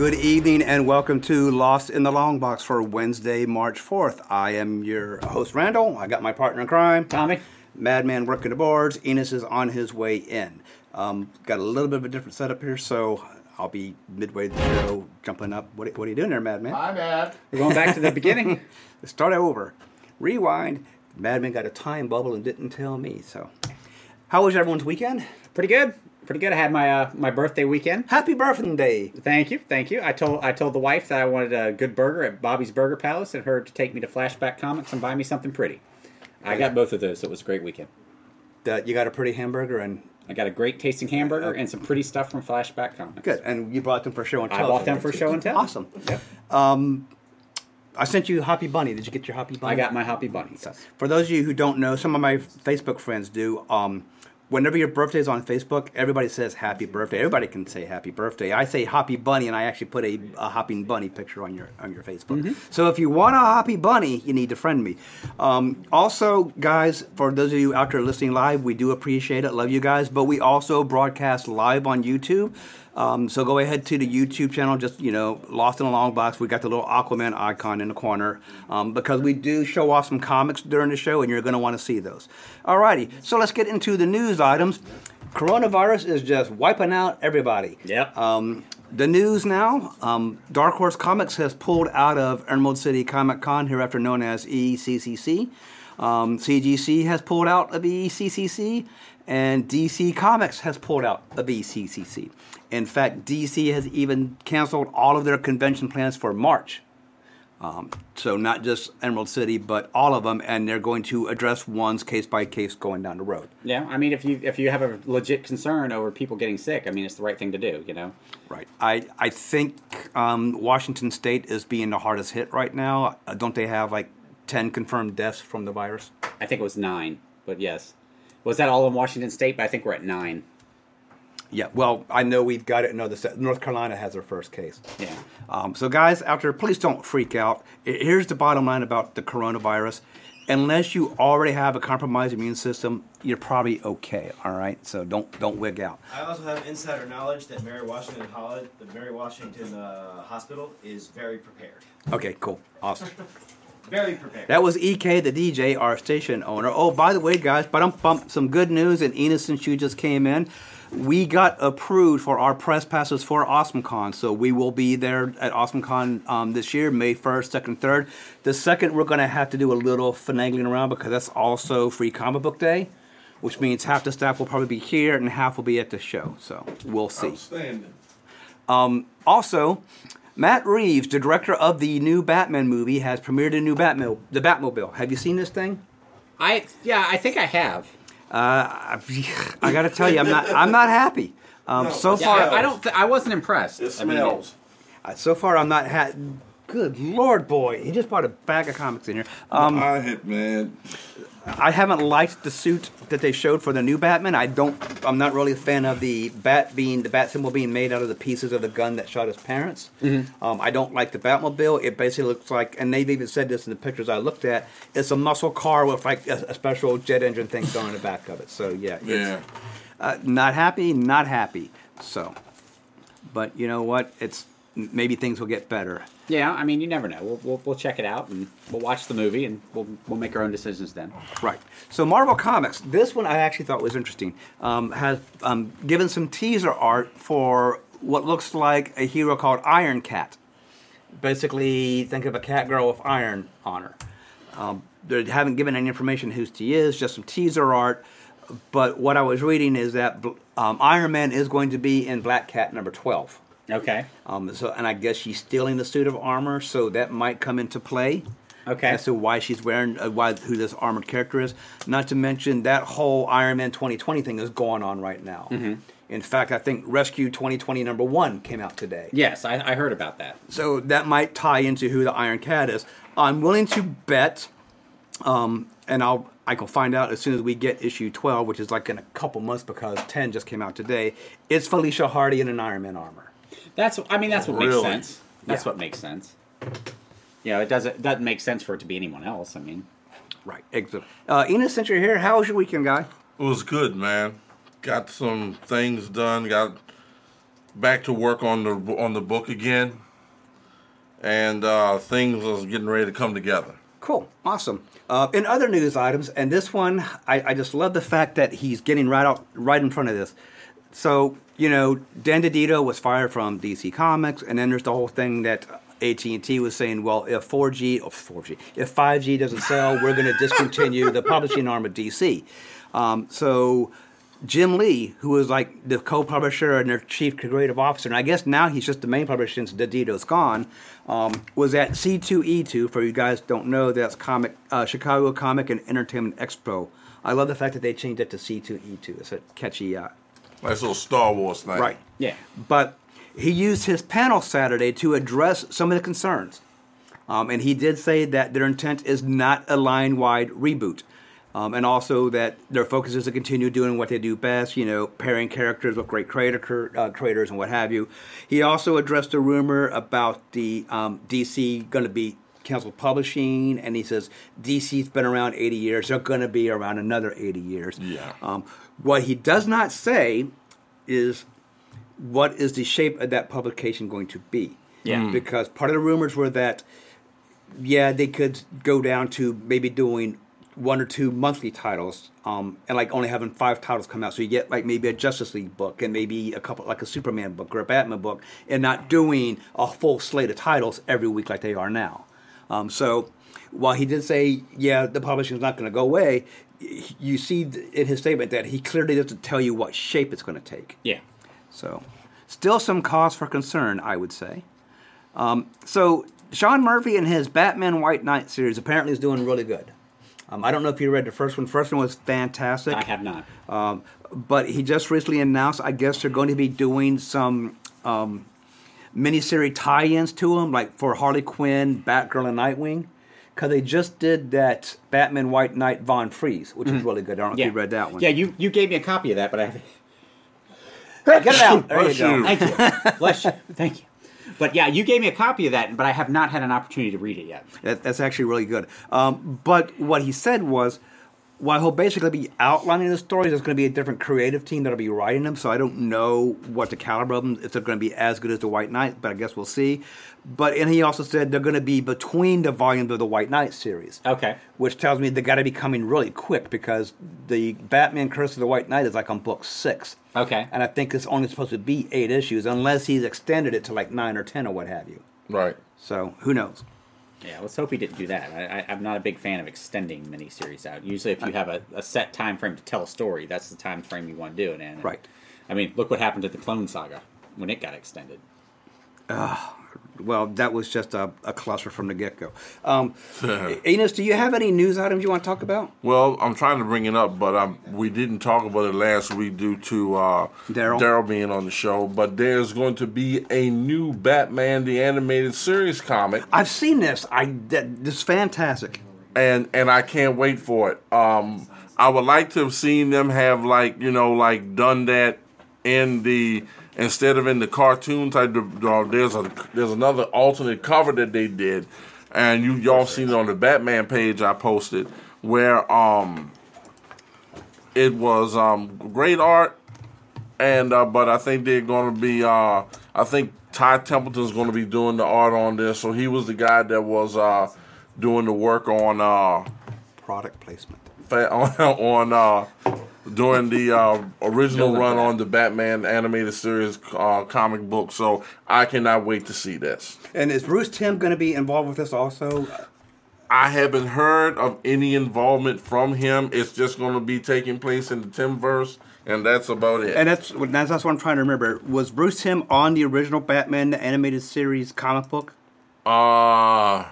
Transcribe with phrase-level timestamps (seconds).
[0.00, 3.78] All right, good evening and welcome to Lost in the Long Box for Wednesday, March
[3.78, 4.24] 4th.
[4.30, 5.98] I am your host, Randall.
[5.98, 7.40] I got my partner in crime, Tommy.
[7.74, 8.98] Madman working the boards.
[9.04, 10.62] Enos is on his way in.
[10.94, 13.22] Um, got a little bit of a different setup here, so
[13.58, 15.68] I'll be midway through the show jumping up.
[15.76, 16.74] What, what are you doing there, Madman?
[16.74, 17.36] I'm at.
[17.52, 18.62] We're going back to the beginning.
[19.04, 19.74] Start over.
[20.18, 20.86] Rewind.
[21.14, 23.50] Madman got a time bubble and didn't tell me, so.
[24.28, 25.26] How was everyone's weekend?
[25.52, 25.92] Pretty good.
[26.30, 26.52] Pretty good.
[26.52, 28.04] I had my uh, my birthday weekend.
[28.06, 29.08] Happy birthday!
[29.08, 30.00] Thank you, thank you.
[30.00, 32.94] I told I told the wife that I wanted a good burger at Bobby's Burger
[32.94, 35.80] Palace and her to take me to Flashback Comics and buy me something pretty.
[36.44, 37.88] I got both of those, so it was a great weekend.
[38.62, 41.80] That you got a pretty hamburger and I got a great tasting hamburger and some
[41.80, 43.22] pretty stuff from Flashback Comics.
[43.22, 44.58] good, and you brought them for show and tell?
[44.60, 44.68] I tell.
[44.68, 45.58] bought them for show and tell.
[45.58, 45.88] Awesome.
[46.08, 46.20] Yep.
[47.96, 48.94] I sent you Hoppy Bunny.
[48.94, 49.72] Did you get your Hoppy Bunny?
[49.72, 50.64] I got my Hoppy Bunnies.
[50.96, 53.66] For those of you who don't know, some of my Facebook friends do.
[53.68, 54.04] Um,
[54.50, 57.18] whenever your birthday is on Facebook, everybody says happy birthday.
[57.18, 58.52] Everybody can say happy birthday.
[58.52, 61.70] I say Hoppy Bunny, and I actually put a, a hopping bunny picture on your
[61.80, 62.54] on your Facebook.
[62.70, 64.96] So if you want a Hoppy Bunny, you need to friend me.
[65.38, 69.54] Um, also, guys, for those of you out there listening live, we do appreciate it.
[69.54, 70.08] Love you guys.
[70.08, 72.54] But we also broadcast live on YouTube.
[73.00, 76.12] Um, so go ahead to the YouTube channel, just you know, Lost in a Long
[76.12, 76.38] Box.
[76.38, 80.06] We got the little Aquaman icon in the corner um, because we do show off
[80.06, 82.28] some comics during the show, and you're going to want to see those.
[82.66, 84.80] Alrighty, so let's get into the news items.
[85.32, 87.78] Coronavirus is just wiping out everybody.
[87.84, 88.18] Yep.
[88.18, 93.40] Um, the news now: um, Dark Horse Comics has pulled out of Emerald City Comic
[93.40, 95.48] Con, hereafter known as ECCC.
[95.98, 98.86] Um, CGC has pulled out of ECCC,
[99.30, 102.30] and DC Comics has pulled out of ECCC.
[102.72, 106.82] In fact, DC has even canceled all of their convention plans for March.
[107.60, 111.68] Um, so not just Emerald City, but all of them, and they're going to address
[111.68, 113.48] ones case by case going down the road.
[113.62, 116.86] Yeah, I mean, if you if you have a legit concern over people getting sick,
[116.86, 117.84] I mean, it's the right thing to do.
[117.86, 118.12] You know.
[118.48, 118.66] Right.
[118.80, 119.76] I I think
[120.16, 123.18] um, Washington State is being the hardest hit right now.
[123.26, 124.08] Uh, don't they have like
[124.46, 126.12] ten confirmed deaths from the virus?
[126.40, 127.92] I think it was nine, but yes.
[128.44, 129.56] Was that all in Washington State?
[129.56, 130.44] But I think we're at nine.
[131.50, 131.68] Yeah.
[131.74, 132.94] Well, I know we've got it.
[132.94, 134.80] No, the North Carolina has their first case.
[134.98, 135.14] Yeah.
[135.48, 137.64] Um, so, guys out there, please don't freak out.
[137.84, 140.00] Here's the bottom line about the coronavirus.
[140.48, 144.32] Unless you already have a compromised immune system, you're probably okay.
[144.44, 144.84] All right.
[144.84, 146.00] So don't don't wig out.
[146.12, 151.06] I also have insider knowledge that Mary Washington Holla- the Mary Washington uh, Hospital is
[151.08, 151.82] very prepared.
[152.12, 152.34] Okay.
[152.40, 152.58] Cool.
[152.82, 153.08] Awesome.
[153.90, 154.48] Very prepared.
[154.48, 156.70] That was EK, the DJ, our station owner.
[156.72, 159.02] Oh, by the way, guys, but I'm bump some good news.
[159.02, 160.48] And Enos, since you just came in,
[160.92, 164.14] we got approved for our press passes for AwesomeCon.
[164.14, 168.08] So we will be there at AwesomeCon um, this year, May 1st, 2nd, 3rd.
[168.44, 171.90] The second, we're going to have to do a little finagling around because that's also
[171.90, 172.88] free comic book day,
[173.40, 175.98] which means half the staff will probably be here and half will be at the
[175.98, 176.36] show.
[176.38, 177.28] So we'll see.
[177.28, 177.94] Outstanding.
[179.26, 179.82] Also,
[180.36, 184.18] Matt Reeves, the director of the new Batman movie, has premiered a new Batmobile.
[184.30, 184.94] The Batmobile.
[184.94, 185.82] Have you seen this thing?
[186.38, 187.86] I yeah, I think I have.
[188.30, 188.98] Uh,
[189.62, 190.48] I got to tell you, I'm not.
[190.50, 191.34] I'm not happy.
[191.66, 192.82] Um, No, so it's Yeah, far, I, I don't.
[192.82, 193.80] Th- I wasn't impressed.
[193.80, 194.54] It I mean, smells.
[195.04, 195.88] uh, so far, I'm not.
[195.88, 196.12] Ha-
[196.66, 197.82] Good lord, boy!
[197.82, 199.24] He just brought a bag of comics in here.
[199.50, 200.76] Um, I hit man.
[201.46, 204.34] I haven't liked the suit that they showed for the new Batman.
[204.34, 204.76] I don't.
[205.04, 208.02] I'm not really a fan of the bat being the bat symbol being made out
[208.02, 209.90] of the pieces of the gun that shot his parents.
[210.42, 211.82] Um, I don't like the Batmobile.
[211.82, 214.68] It basically looks like, and they've even said this in the pictures I looked at.
[214.94, 218.00] It's a muscle car with like a, a special jet engine thing going in the
[218.00, 218.50] back of it.
[218.50, 219.40] So yeah, it's, Yeah.
[219.98, 221.70] Uh, not happy, not happy.
[222.00, 222.34] So,
[223.34, 224.12] but you know what?
[224.20, 224.46] It's
[224.92, 226.02] maybe things will get better.
[226.28, 227.18] yeah, I mean, you never know.
[227.22, 230.34] We'll, we'll we'll check it out and we'll watch the movie and we'll we'll make
[230.36, 231.12] our own decisions then.
[231.42, 231.60] Right.
[231.90, 234.34] So Marvel Comics, this one I actually thought was interesting.
[234.60, 240.00] Um, has um, given some teaser art for what looks like a hero called Iron
[240.00, 240.36] Cat.
[241.20, 243.94] Basically, think of a cat girl with iron on her.
[244.56, 248.04] Um, they haven't given any information who she is, just some teaser art.
[248.72, 250.24] But what I was reading is that
[250.56, 253.40] um, Iron Man is going to be in Black Cat number twelve.
[253.72, 254.06] Okay.
[254.26, 257.58] Um, so, and I guess she's stealing the suit of armor, so that might come
[257.58, 258.24] into play.
[258.66, 258.88] Okay.
[258.88, 261.54] As to why she's wearing, uh, why who this armored character is.
[261.86, 265.48] Not to mention that whole Iron Man 2020 thing is going on right now.
[265.50, 265.74] Mm-hmm.
[266.10, 269.08] In fact, I think Rescue 2020 number one came out today.
[269.12, 270.36] Yes, I, I heard about that.
[270.48, 272.84] So that might tie into who the Iron Cat is.
[273.16, 274.48] I'm willing to bet,
[275.22, 278.58] um, and I'll I can find out as soon as we get issue 12, which
[278.58, 281.14] is like in a couple months because 10 just came out today.
[281.48, 283.29] It's Felicia Hardy in an Iron Man armor.
[283.76, 285.20] That's I mean that's what makes sense.
[285.46, 285.70] That's Yeah.
[285.70, 286.34] what makes sense.
[287.42, 289.56] You know, it doesn't doesn't make sense for it to be anyone else.
[289.56, 289.86] I mean,
[290.44, 290.64] Right.
[290.72, 291.02] Exactly.
[291.28, 293.00] Uh, Enos, since you're here, how was your weekend, guy?
[293.38, 294.40] It was good, man.
[294.82, 296.48] Got some things done.
[296.48, 296.78] Got
[297.74, 300.00] back to work on the on the book again,
[301.22, 303.74] and uh, things are getting ready to come together.
[304.00, 304.82] Cool, awesome.
[305.10, 308.54] Uh, in other news items, and this one, I, I just love the fact that
[308.54, 310.34] he's getting right out, right in front of this.
[310.90, 315.08] So you know, Dan DiDio was fired from DC Comics, and then there's the whole
[315.08, 315.66] thing that
[316.00, 320.14] AT and T was saying, well, if 4G or 4G, if 5G doesn't sell, we're
[320.14, 322.44] going to discontinue the publishing arm of DC.
[322.94, 323.92] Um, so
[324.46, 328.46] Jim Lee, who was like the co-publisher and their chief creative officer, and I guess
[328.46, 330.66] now he's just the main publisher since DiDio's gone,
[331.06, 332.90] um, was at C2E2.
[332.90, 336.88] For you guys don't know, that's comic uh, Chicago Comic and Entertainment Expo.
[337.22, 339.20] I love the fact that they changed it to C2E2.
[339.20, 340.08] It's a catchy, uh,
[340.62, 341.78] Nice little Star Wars thing.
[341.78, 341.96] right?
[342.18, 342.34] Yeah.
[342.68, 342.98] But
[343.36, 346.60] he used his panel Saturday to address some of the concerns.
[347.28, 351.02] Um, and he did say that their intent is not a line wide reboot.
[351.52, 354.84] Um, and also that their focus is to continue doing what they do best, you
[354.84, 358.08] know, pairing characters with great creator, uh, creators and what have you.
[358.46, 363.96] He also addressed a rumor about the um, DC going to be canceled publishing, and
[363.96, 364.30] he says
[364.62, 367.98] DC's been around 80 years; they're going to be around another 80 years.
[367.98, 368.32] Yeah.
[368.42, 368.64] Um,
[369.02, 370.46] what he does not say
[371.06, 371.44] is
[372.18, 374.76] what is the shape of that publication going to be?
[375.04, 375.20] Yeah.
[375.20, 375.32] Mm.
[375.32, 376.82] Because part of the rumors were that,
[377.80, 380.38] yeah, they could go down to maybe doing
[380.74, 384.32] one or two monthly titles, um, and like only having five titles come out.
[384.32, 387.06] So you get like maybe a Justice League book and maybe a couple like a
[387.06, 391.28] Superman book or a Batman book, and not doing a full slate of titles every
[391.28, 392.24] week like they are now.
[392.70, 393.32] Um, so
[393.72, 396.44] while he did say, yeah, the publishing is not going to go away,
[396.80, 397.62] you see
[397.92, 400.96] in his statement that he clearly doesn't tell you what shape it's going to take.
[401.02, 401.20] Yeah.
[401.70, 402.02] So,
[402.46, 404.64] still some cause for concern, I would say.
[405.36, 409.92] Um, so, Sean Murphy and his Batman White Knight series apparently is doing really good.
[410.48, 411.66] Um, I don't know if you read the first one.
[411.66, 412.94] First one was fantastic.
[412.94, 413.44] I have not.
[413.68, 418.46] Um, but he just recently announced, I guess they're going to be doing some um,
[419.16, 423.06] miniseries tie-ins to him, like for Harley Quinn, Batgirl, and Nightwing.
[423.54, 427.38] Because they just did that Batman White Knight Von Freeze, which is really good.
[427.38, 427.66] I don't know Yeah.
[427.66, 428.22] if you read that one.
[428.22, 429.66] Yeah, you, you gave me a copy of that, but I
[431.26, 431.88] Get it out.
[431.88, 432.36] There you go.
[432.36, 432.44] you.
[432.44, 432.60] Thank
[433.04, 433.10] you.
[433.18, 433.52] Bless you.
[433.74, 434.06] Thank you.
[434.58, 436.70] But yeah, you gave me a copy of that, but I have not had an
[436.72, 437.66] opportunity to read it yet.
[437.82, 438.86] That, that's actually really good.
[439.12, 440.98] Um, but what he said was,
[441.60, 444.82] while he'll basically be outlining the stories, there's going to be a different creative team
[444.82, 445.56] that'll be writing them.
[445.56, 448.40] So I don't know what the caliber of them, if they're going to be as
[448.40, 450.00] good as the White Knight, but I guess we'll see.
[450.44, 453.50] But and he also said they're going to be between the volumes of the White
[453.50, 454.22] Knight series.
[454.24, 454.56] Okay.
[454.78, 457.12] Which tells me they got to be coming really quick because
[457.48, 460.16] the Batman Curse of the White Knight is like on book six.
[460.34, 460.66] Okay.
[460.72, 463.92] And I think it's only supposed to be eight issues, unless he's extended it to
[463.92, 465.22] like nine or ten or what have you.
[465.50, 465.76] Right.
[465.98, 466.84] So who knows?
[467.44, 468.52] Yeah, let's hope he didn't do that.
[468.52, 471.04] I, I, I'm not a big fan of extending miniseries out.
[471.04, 473.70] Usually, if you uh, have a, a set time frame to tell a story, that's
[473.70, 474.80] the time frame you want to do it in.
[474.82, 475.26] And, Right.
[475.68, 477.22] I mean, look what happened to the Clone Saga
[477.56, 478.40] when it got extended.
[480.18, 482.52] Well, that was just a, a cluster from the get go.
[482.84, 483.14] Um,
[483.86, 485.92] Enos, do you have any news items you want to talk about?
[486.02, 489.32] Well, I'm trying to bring it up, but um, we didn't talk about it last
[489.34, 491.00] week due to uh, Daryl?
[491.00, 492.06] Daryl being on the show.
[492.06, 497.26] But there's going to be a new Batman the Animated Series comic, I've seen this.
[497.30, 499.00] I that, this is fantastic.
[499.34, 501.12] and and I can't wait for it.
[501.12, 505.38] Um, I would like to have seen them have like you know like done that
[505.84, 506.64] in the
[507.00, 508.56] instead of in the cartoon type.
[508.56, 511.88] Uh, there's a there's another alternate cover that they did,
[512.32, 515.08] and you y'all seen it on the Batman page I posted
[515.42, 516.52] where um
[517.96, 519.78] it was um great art
[520.60, 522.44] and uh, but I think they're going to be.
[522.44, 526.00] Uh, I think Ty Templeton's going to be doing the art on this.
[526.00, 527.68] So he was the guy that was uh,
[528.18, 529.68] doing the work on uh,
[530.18, 531.00] Product placement.
[531.28, 532.66] fa- on uh,
[533.34, 535.22] during the uh, original run that.
[535.22, 538.12] on the Batman animated series uh, comic book.
[538.12, 540.18] So I cannot wait to see this.
[540.34, 542.66] And is Bruce Timm going to be involved with this also?
[543.50, 546.50] I haven't heard of any involvement from him.
[546.52, 550.16] It's just going to be taking place in the Timmverse, and that's about it.
[550.16, 551.80] And that's that's, that's what I'm trying to remember.
[551.86, 555.54] Was Bruce Timm on the original Batman the animated series comic book?
[556.06, 557.06] uh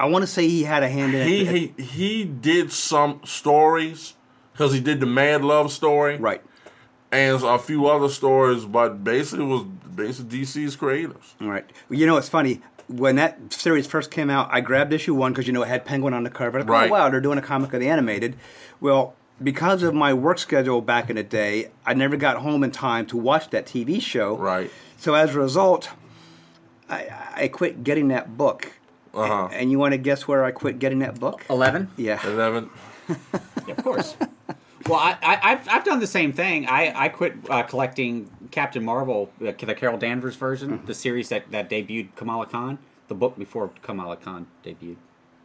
[0.00, 1.72] I want to say he had a hand in he it.
[1.76, 4.14] he, he did some stories
[4.58, 6.42] because he did the Mad Love story, right.
[7.12, 9.62] and a few other stories, but basically it was
[9.94, 11.36] basically DC's creators.
[11.40, 11.64] All right.
[11.88, 12.60] Well, you know, it's funny.
[12.88, 15.84] When that series first came out, I grabbed issue one because you know it had
[15.84, 16.58] Penguin on the cover.
[16.58, 16.90] Like, Right.
[16.90, 18.36] Oh wow, they're doing a comic of the animated.
[18.80, 22.72] Well, because of my work schedule back in the day, I never got home in
[22.72, 24.36] time to watch that TV show.
[24.36, 24.72] Right.
[24.96, 25.90] So as a result,
[26.88, 28.72] I, I quit getting that book.
[29.14, 29.50] Uh-huh.
[29.52, 31.44] And you want to guess where I quit getting that book?
[31.48, 31.90] Eleven.
[31.96, 32.26] Yeah.
[32.26, 32.70] Eleven.
[33.66, 34.16] Yeah, of course.
[34.88, 36.66] Well, I, I, I've I've done the same thing.
[36.66, 40.86] I I quit uh, collecting Captain Marvel, uh, the Carol Danvers version, Mm-hmm.
[40.86, 42.78] the series that, that debuted Kamala Khan,
[43.08, 44.96] the book before Kamala Khan debuted.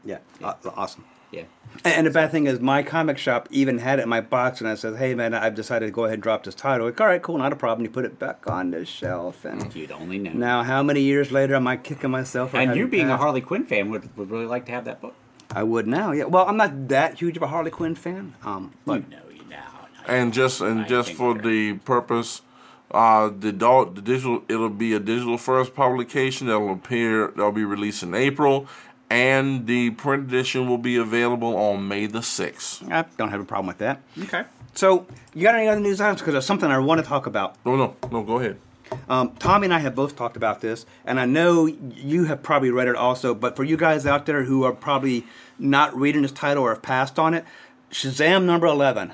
[0.06, 1.06] Yeah, aw- awesome.
[1.32, 1.44] Yeah.
[1.84, 4.62] And and the bad thing is, my comic shop even had it in my box,
[4.62, 7.02] and I said, "Hey, man, I've decided to go ahead and drop this title." Like,
[7.02, 7.84] all right, cool, not a problem.
[7.86, 10.32] You put it back on the shelf, and If you'd only know.
[10.32, 12.54] now, how many years later am I kicking myself?
[12.54, 13.18] and you being a?
[13.18, 15.16] Harley Quinn fan would, would really like to have that book.
[15.56, 16.12] I would now.
[16.12, 16.26] Yeah.
[16.26, 18.36] Well, I'm not that huge of a Harley Quinn fan.
[18.44, 19.23] Um, but you know.
[20.08, 22.42] And just and I just for they're- the purpose,
[22.92, 27.28] uh, the dog, the digital, it'll be a digital first publication that'll appear.
[27.36, 28.68] That'll be released in April,
[29.10, 32.84] and the print edition will be available on May the sixth.
[32.92, 34.02] I don't have a problem with that.
[34.24, 34.44] Okay.
[34.76, 35.06] So,
[35.36, 36.22] you got any other news items?
[36.22, 37.56] Because there's something I want to talk about.
[37.64, 38.24] No, no, no.
[38.24, 38.58] Go ahead.
[39.08, 42.70] Um, Tommy and I have both talked about this, and I know you have probably
[42.72, 43.34] read it also.
[43.36, 45.26] But for you guys out there who are probably
[45.60, 47.46] not reading this title or have passed on it,
[47.92, 49.14] Shazam number eleven.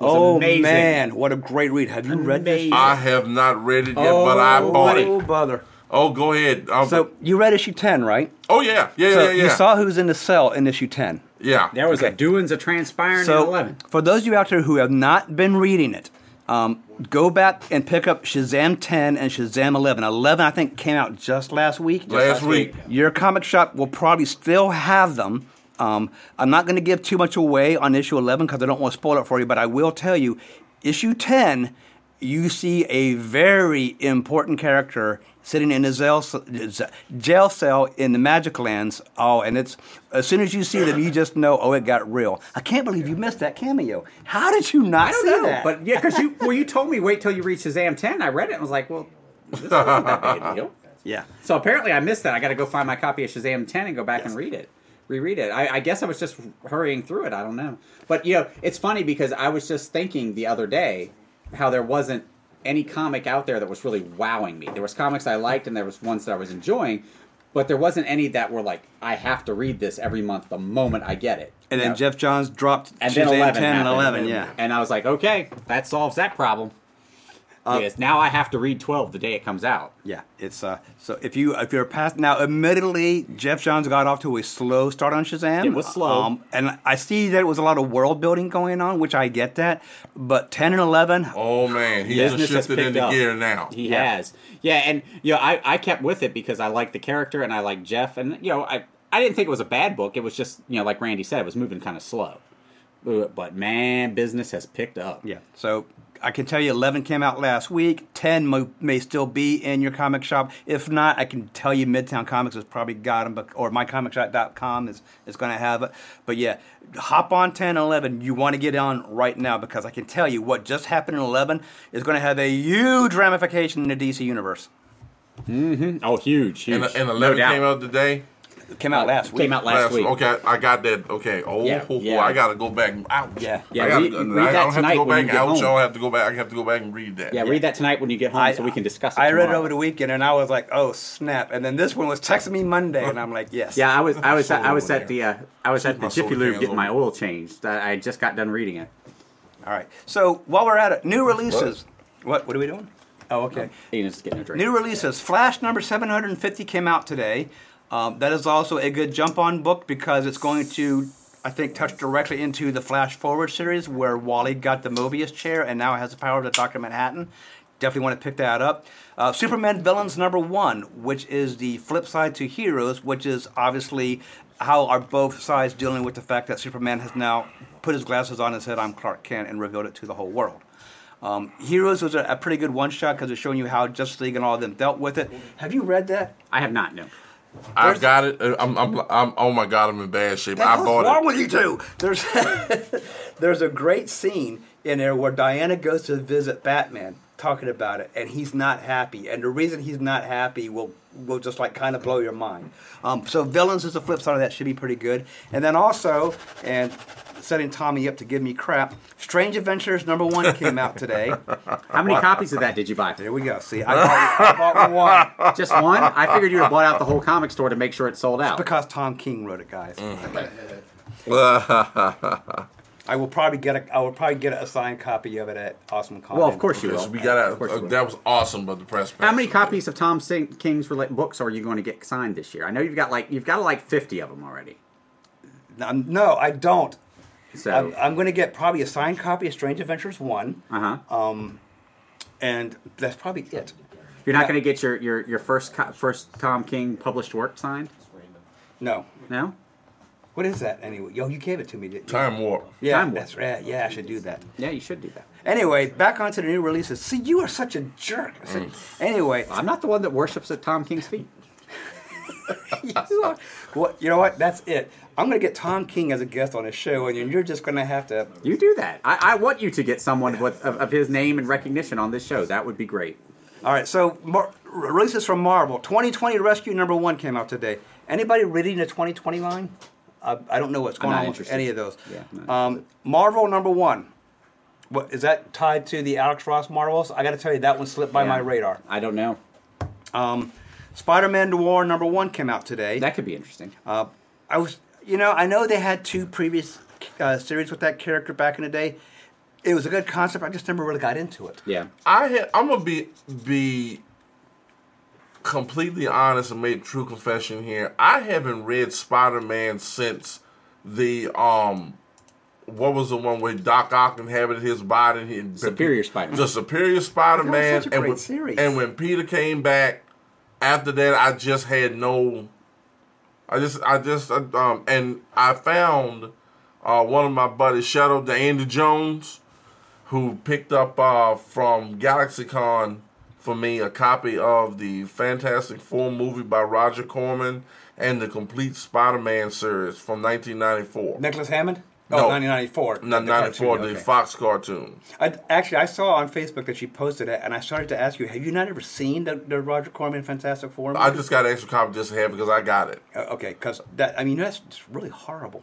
[0.00, 0.62] Oh amazing.
[0.62, 1.88] man, what a great read!
[1.90, 2.70] Have you read this?
[2.72, 5.04] I have not read it yet, but I Oh, bought buddy.
[5.04, 5.26] Oh it.
[5.26, 5.64] brother!
[5.90, 6.68] Oh, go ahead.
[6.70, 8.30] I'll- So you read issue ten, right?
[8.50, 9.42] oh yeah, yeah, So yeah, yeah.
[9.44, 11.20] you saw who's in the cell in issue ten.
[11.40, 11.70] yeah.
[11.72, 12.12] There was Okay.
[12.12, 13.76] a doings of transpiring So, in 11.
[13.88, 16.10] for those of you out there who have not been reading it,
[16.48, 20.02] um, go back and pick up Shazam 10 and Shazam 11.
[20.04, 22.04] 11, I think, came out just last week.
[22.08, 22.74] Last week.
[22.88, 25.46] Your comic shop will probably still have them.
[25.78, 28.80] Um, I'm not going to give too much away on issue 11 because I don't
[28.80, 30.38] want to spoil it for you, but I will tell you,
[30.82, 31.74] issue 10,
[32.20, 36.22] you see a very important character sitting in a jail,
[37.16, 39.00] jail cell in the Magic Lands.
[39.16, 39.76] Oh, and it's
[40.12, 42.42] as soon as you see them, you just know, oh, it got real.
[42.54, 44.04] I can't believe you missed that cameo.
[44.24, 45.64] How did you not I don't see know, that?
[45.64, 48.20] but yeah, because you well, you told me wait till you reach Shazam 10.
[48.20, 49.08] I read it and was like, well,
[49.50, 50.72] this isn't that big a deal.
[51.04, 51.24] yeah.
[51.42, 52.34] So apparently I missed that.
[52.34, 54.52] I got to go find my copy of Shazam 10 and go back and read
[54.52, 54.68] it,
[55.08, 55.50] reread it.
[55.50, 56.36] I, I guess I was just
[56.66, 57.32] hurrying through it.
[57.32, 57.78] I don't know.
[58.06, 61.10] But, you know, it's funny because I was just thinking the other day
[61.54, 62.24] how there wasn't
[62.64, 64.68] any comic out there that was really wowing me.
[64.72, 67.04] There was comics I liked and there was ones that I was enjoying,
[67.54, 70.58] but there wasn't any that were like, I have to read this every month the
[70.58, 71.52] moment I get it.
[71.70, 71.94] And then know?
[71.94, 74.50] Geoff Johns dropped and Shazam then 11 10 and 11, yeah.
[74.58, 76.70] And I was like, okay, that solves that problem.
[77.68, 79.92] Uh, yes, now I have to read 12 the day it comes out.
[80.04, 80.78] Yeah, it's uh.
[80.98, 84.90] So if you if you're past now, admittedly, Geoff Johns got off to a slow
[84.90, 85.64] start on Shazam.
[85.64, 86.22] It was slow.
[86.22, 89.14] um, and I see that it was a lot of world building going on, which
[89.14, 89.82] I get that.
[90.16, 93.10] But ten and eleven, Oh man, he Business has shifted into up.
[93.12, 93.68] gear now.
[93.72, 94.16] He Yeah.
[94.16, 94.32] has.
[94.62, 97.52] Yeah, and you know, I, I kept with it because I like the character and
[97.52, 100.16] I like Jeff and you know, I I didn't think it was a bad book.
[100.16, 102.38] It was just, you know, like Randy said, it was moving kind of slow.
[103.04, 105.20] But but, man, business has picked up.
[105.24, 105.38] yeah.
[105.54, 105.86] So
[106.22, 108.08] I can tell you, eleven came out last week.
[108.14, 110.50] Ten may, may still be in your comic shop.
[110.66, 114.88] If not, I can tell you, Midtown Comics has probably got them, but, or mycomicshop.com
[114.88, 115.92] is is going to have it.
[116.26, 116.58] But yeah,
[116.96, 118.20] hop on 10 and 11.
[118.20, 121.16] You want to get on right now because I can tell you what just happened
[121.16, 124.68] in 11 is going to have a huge ramification in the DC universe.
[125.46, 125.98] Mm-hmm.
[126.02, 126.82] Oh, huge, huge.
[126.82, 127.52] And, and 11 doubt.
[127.52, 128.22] came out today.
[128.70, 129.42] It came out last week.
[129.42, 130.04] Came out last, week.
[130.04, 131.08] Okay, I got that.
[131.08, 131.42] Okay.
[131.42, 132.20] Oh, Yeah, yeah.
[132.20, 132.94] I gotta go back.
[133.08, 133.30] Ouch.
[133.40, 133.62] Yeah.
[133.72, 135.20] Yeah, I, gotta, read- I read don't that have to go when back.
[135.26, 135.48] you get Ouch!
[135.60, 135.64] home.
[135.64, 136.30] I'll have to go back.
[136.30, 137.32] I have to go back and read that.
[137.32, 139.20] Yeah, read that tonight when you get home so we can discuss it.
[139.20, 141.96] I read it over the weekend and I was like, "Oh snap!" And then this
[141.96, 144.64] one was texting me Monday, and I'm like, "Yes." Yeah, I was I was Sold
[144.64, 145.34] I was over at the uh,
[145.64, 147.64] I was at the my Jiffy Lube getting my oil changed.
[147.64, 148.88] I I just got done reading it.
[149.66, 149.88] All right.
[150.06, 151.84] So while we're at it, new releases.
[152.22, 152.46] What?
[152.46, 152.88] What are we doing?
[153.30, 153.68] Oh, okay.
[153.92, 154.58] Ian's getting a drink.
[154.62, 155.20] New releases.
[155.20, 157.48] Flash number 750 came out today.
[157.90, 161.08] Um, that is also a good jump on book because it's going to,
[161.44, 165.62] I think, touch directly into the Flash Forward series where Wally got the Mobius chair
[165.62, 166.78] and now has the power to Dr.
[166.78, 167.28] Manhattan.
[167.78, 168.86] Definitely want to pick that up.
[169.16, 174.20] Uh, Superman Villains number one, which is the flip side to Heroes, which is obviously
[174.60, 177.46] how are both sides dealing with the fact that Superman has now
[177.80, 180.28] put his glasses on and said, I'm Clark Kent, and revealed it to the whole
[180.28, 180.60] world.
[181.22, 184.20] Um, Heroes was a, a pretty good one shot because it's showing you how Justice
[184.20, 185.30] League and all of them dealt with it.
[185.56, 186.34] Have you read that?
[186.52, 187.06] I have not no.
[187.76, 188.40] I got it.
[188.40, 189.34] Uh, I'm, I'm, I'm.
[189.36, 190.60] Oh my god, I'm in bad shape.
[190.60, 191.26] I What's bought wrong it.
[191.26, 191.80] with you two?
[191.98, 192.24] There's
[193.40, 198.10] there's a great scene in there where Diana goes to visit Batman, talking about it,
[198.14, 199.28] and he's not happy.
[199.28, 202.70] And the reason he's not happy will will just like kind of blow your mind.
[203.02, 205.26] Um, so villains is the flip side of that should be pretty good.
[205.52, 206.92] And then also, and
[207.42, 208.94] setting Tommy up to give me crap.
[209.16, 211.32] Strange Adventures number one came out today.
[211.88, 213.12] How many copies of that did you buy?
[213.14, 213.58] There we go.
[213.60, 216.02] See, I bought, I bought one Just one?
[216.02, 218.40] I figured you'd have bought out the whole comic store to make sure it sold
[218.42, 218.58] out.
[218.58, 219.96] because Tom King wrote it, guys.
[219.96, 220.78] Mm.
[223.10, 225.76] I will probably get a I will probably get a signed copy of it at
[225.90, 226.38] Awesome Comics.
[226.40, 227.12] Well, of course you Yes, will.
[227.12, 227.58] we got Of out.
[227.58, 229.14] course Uh, that was awesome, but the press.
[229.18, 232.52] How many copies of Tom King's rela- books are you going to get signed this
[232.54, 232.66] year?
[232.66, 234.76] I know you've got like you've got like fifty of them already.
[235.78, 236.96] No, I don't.
[237.58, 240.62] So I'm, I'm going to get probably a signed copy of Strange Adventures one.
[240.70, 241.34] uh huh.
[242.40, 243.72] and that's probably it.
[244.24, 244.48] You're not Yeah.
[244.48, 247.88] going to get your, your, your first co- first Tom King published work signed?
[248.80, 249.06] No.
[249.28, 249.54] No?
[250.34, 251.12] What is that anyway?
[251.14, 252.12] Yo, you gave it to me, didn't you?
[252.12, 252.72] Time warp.
[252.80, 253.18] Yeah, Time Warp.
[253.18, 253.64] that's right.
[253.64, 254.40] Yeah, I should do that.
[254.56, 255.26] Yeah, you should do that.
[255.44, 257.00] Anyway, back onto the new releases.
[257.00, 258.34] See, you are such a jerk.
[258.44, 258.68] See,
[259.00, 261.26] Anyway, I'm not the one that worships at Tom King's feet.
[262.84, 263.36] you, are,
[263.74, 264.38] well, you know what?
[264.38, 264.92] That's it.
[265.18, 267.64] I'm going to get Tom King as a guest on the show, and you're just
[267.64, 268.28] going to have to.
[268.44, 269.00] You do that.
[269.04, 272.12] I, I want you to get someone with of, of his name and recognition on
[272.12, 272.44] this show.
[272.44, 273.18] That would be great.
[273.64, 275.80] All right, so Mar- releases from Marvel.
[275.80, 277.78] 2020 Rescue number one came out today.
[278.08, 279.68] Anybody reading the 2020 line?
[280.22, 281.96] Uh, I don't know what's going on with any of those.
[282.12, 284.12] Yeah, um, Marvel number one.
[284.88, 287.10] What is that tied to the Alex Ross Marvels?
[287.10, 288.28] I got to tell you, that one slipped by Yeah.
[288.28, 288.80] my radar.
[288.88, 289.36] I don't know.
[290.14, 290.52] Um,
[290.94, 293.00] Spider-Man Noir number one came out today.
[293.00, 293.72] That could be interesting.
[293.84, 294.06] Uh,
[294.48, 296.78] I was, you know, I know they had two previous
[297.18, 298.96] uh, series with that character back in the day.
[299.64, 300.44] It was a good concept.
[300.44, 301.62] I just never really got into it.
[301.66, 301.88] Yeah.
[302.06, 303.08] I had, I'm gonna be
[303.44, 304.02] be
[305.42, 307.94] completely honest and make true confession here.
[307.98, 310.40] I haven't read Spider Man since
[310.84, 311.98] the um
[312.66, 315.26] what was the one where Doc Ock inhabited his body?
[315.26, 316.36] He, Superior Spider-Man.
[316.38, 317.82] The Superior Spider Man.
[317.82, 318.58] such a and great when, series.
[318.58, 320.02] and when Peter came back
[320.60, 322.48] after that, I just had no.
[323.48, 326.32] I just, I just, um, and I found
[326.82, 329.40] uh, one of my buddies, shout out to Andy Jones,
[330.06, 333.00] who picked up uh, from GalaxyCon
[333.38, 337.64] for me a copy of the Fantastic Four movie by Roger Corman
[337.96, 341.20] and the complete Spider-Man series from 1994.
[341.20, 341.82] Nicholas Hammond?
[342.10, 342.16] No.
[342.16, 343.00] Oh, 1994.
[343.02, 344.02] Not The 94, cartoon, the okay.
[344.02, 345.00] Fox cartoon.
[345.20, 348.18] I, actually, I saw on Facebook that she posted it, and I started to ask
[348.18, 350.96] you, have you not ever seen the, the Roger Corman Fantastic Four?
[350.96, 353.02] I just got an extra copy just to have because I got it.
[353.14, 355.62] Uh, okay, because that I mean that's really horrible.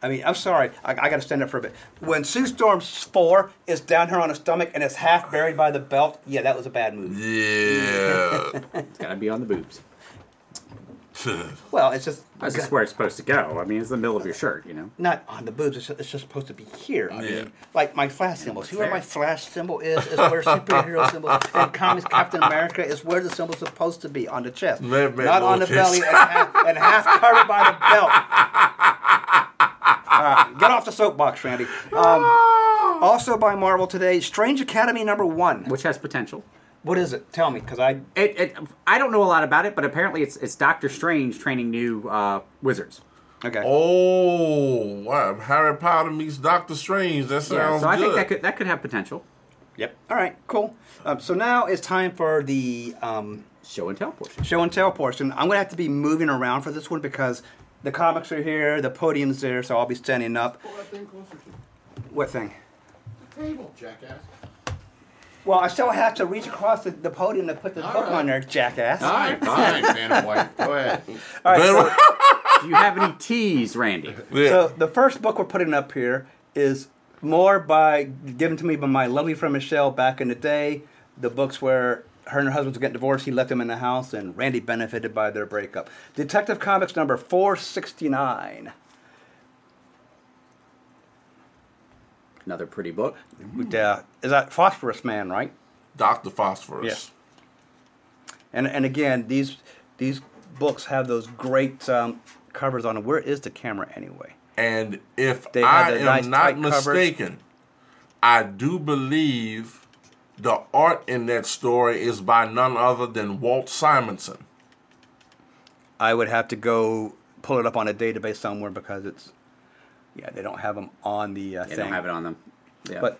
[0.00, 1.74] I mean, I'm sorry, I, I got to stand up for a bit.
[2.00, 5.72] When Sue Storm's four is down here on her stomach and is half buried by
[5.72, 7.18] the belt, yeah, that was a bad move.
[7.18, 8.60] Yeah.
[8.74, 9.80] It's got to be on the boobs.
[11.70, 13.58] Well, it's just That's just where it's supposed to go.
[13.60, 14.90] I mean, it's the middle of your shirt, you know.
[14.98, 15.76] not on the boobs.
[15.76, 17.10] It's just, it's just supposed to be here.
[17.12, 17.30] I Yeah.
[17.42, 18.62] mean, like my flash symbol.
[18.62, 20.06] See where my flash symbol is?
[20.06, 24.26] Is where superhero symbol and comics Captain America is where the symbol's supposed to be
[24.28, 25.74] on the chest, Man, man, not on the lowercase.
[25.74, 28.10] belly and half, and half covered by the belt.
[30.10, 31.64] All right, get off the soapbox, Randy.
[31.92, 32.24] Um,
[33.02, 35.64] also by Marvel today, Strange Academy number one.
[35.64, 36.42] Which has potential.
[36.82, 37.32] What is it?
[37.32, 40.22] Tell me, because I It, it, I don't know a lot about it, but apparently
[40.22, 43.00] it's it's Doctor Strange training new uh, wizards.
[43.44, 43.62] okay.
[43.64, 45.34] Oh, wow.
[45.38, 47.26] Harry Potter meets Doctor Strange.
[47.26, 48.02] That sounds Yeah, so I good.
[48.04, 49.24] think that could that could have potential.
[49.76, 49.96] Yep.
[50.10, 50.36] All right.
[50.46, 50.74] Cool.
[51.04, 54.42] Um, so now it's time for the um, Show and tell portion.
[54.44, 55.30] show and tell portion.
[55.32, 57.42] I'm gonna have to be moving around for this one because
[57.82, 60.60] the comics are here, the podium's there, so I'll be standing up.
[60.62, 62.54] Pull that thing closer to What thing?
[63.36, 64.18] the table, jackass.
[65.48, 68.04] Well, I still have to reach across the, the podium to put the All book
[68.04, 68.12] right.
[68.16, 69.00] on there, jackass.
[69.00, 70.54] Fine, fine, Vanna White.
[70.58, 71.02] Go ahead.
[71.42, 71.62] All right.
[71.62, 74.14] So, Do you have any teas, Randy?
[74.30, 74.48] yeah.
[74.50, 76.88] so the first book we're putting up here is
[77.22, 80.82] more by given to me by my lovely friend Michelle back in the day.
[81.16, 83.78] The books where her and her husband was getting divorced, he left them in the
[83.78, 85.88] house, and Randy benefited by their breakup.
[86.14, 88.70] Detective Comics number 469.
[92.48, 93.14] Another pretty book.
[93.54, 95.52] With, uh, is that Phosphorus Man, right?
[95.98, 96.30] Dr.
[96.30, 97.10] Phosphorus.
[97.12, 98.26] Yeah.
[98.54, 99.58] And and again, these
[99.98, 100.22] these
[100.58, 102.22] books have those great um,
[102.54, 103.04] covers on them.
[103.04, 104.32] Where is the camera anyway?
[104.56, 106.86] And if They I am nice not tight covers.
[106.86, 107.38] mistaken,
[108.22, 109.86] I do believe
[110.38, 114.38] the art in that story is by none other than Walt Simonson.
[116.00, 119.32] I would have to go pull it up on a database somewhere because it's
[120.18, 121.78] yeah they don't have them on the uh, They thing.
[121.84, 122.36] don't have it on them.
[122.90, 123.00] Yeah.
[123.00, 123.18] But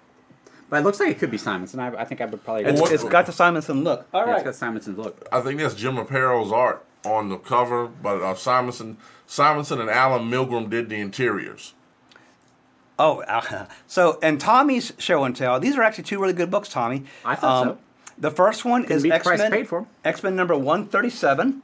[0.71, 1.81] But it looks like it could be Simonson.
[1.81, 2.65] I, I think I would probably.
[2.65, 4.07] it's, it's got the Simonson look.
[4.13, 5.27] All right, yeah, it's got Simonson's look.
[5.33, 10.31] I think that's Jim Aparo's art on the cover, but uh, Simonson, Simonson and Alan
[10.31, 11.75] Milgrom did the interiors.
[12.99, 15.59] Oh, uh, so and Tommy's show and tell.
[15.61, 16.97] These are actually two really good books, Tommy.
[16.99, 17.79] Um, I thought so.
[18.19, 19.51] The first one is beat the X Men.
[19.53, 19.87] paid for 'em.
[20.05, 21.63] X Men number one thirty seven.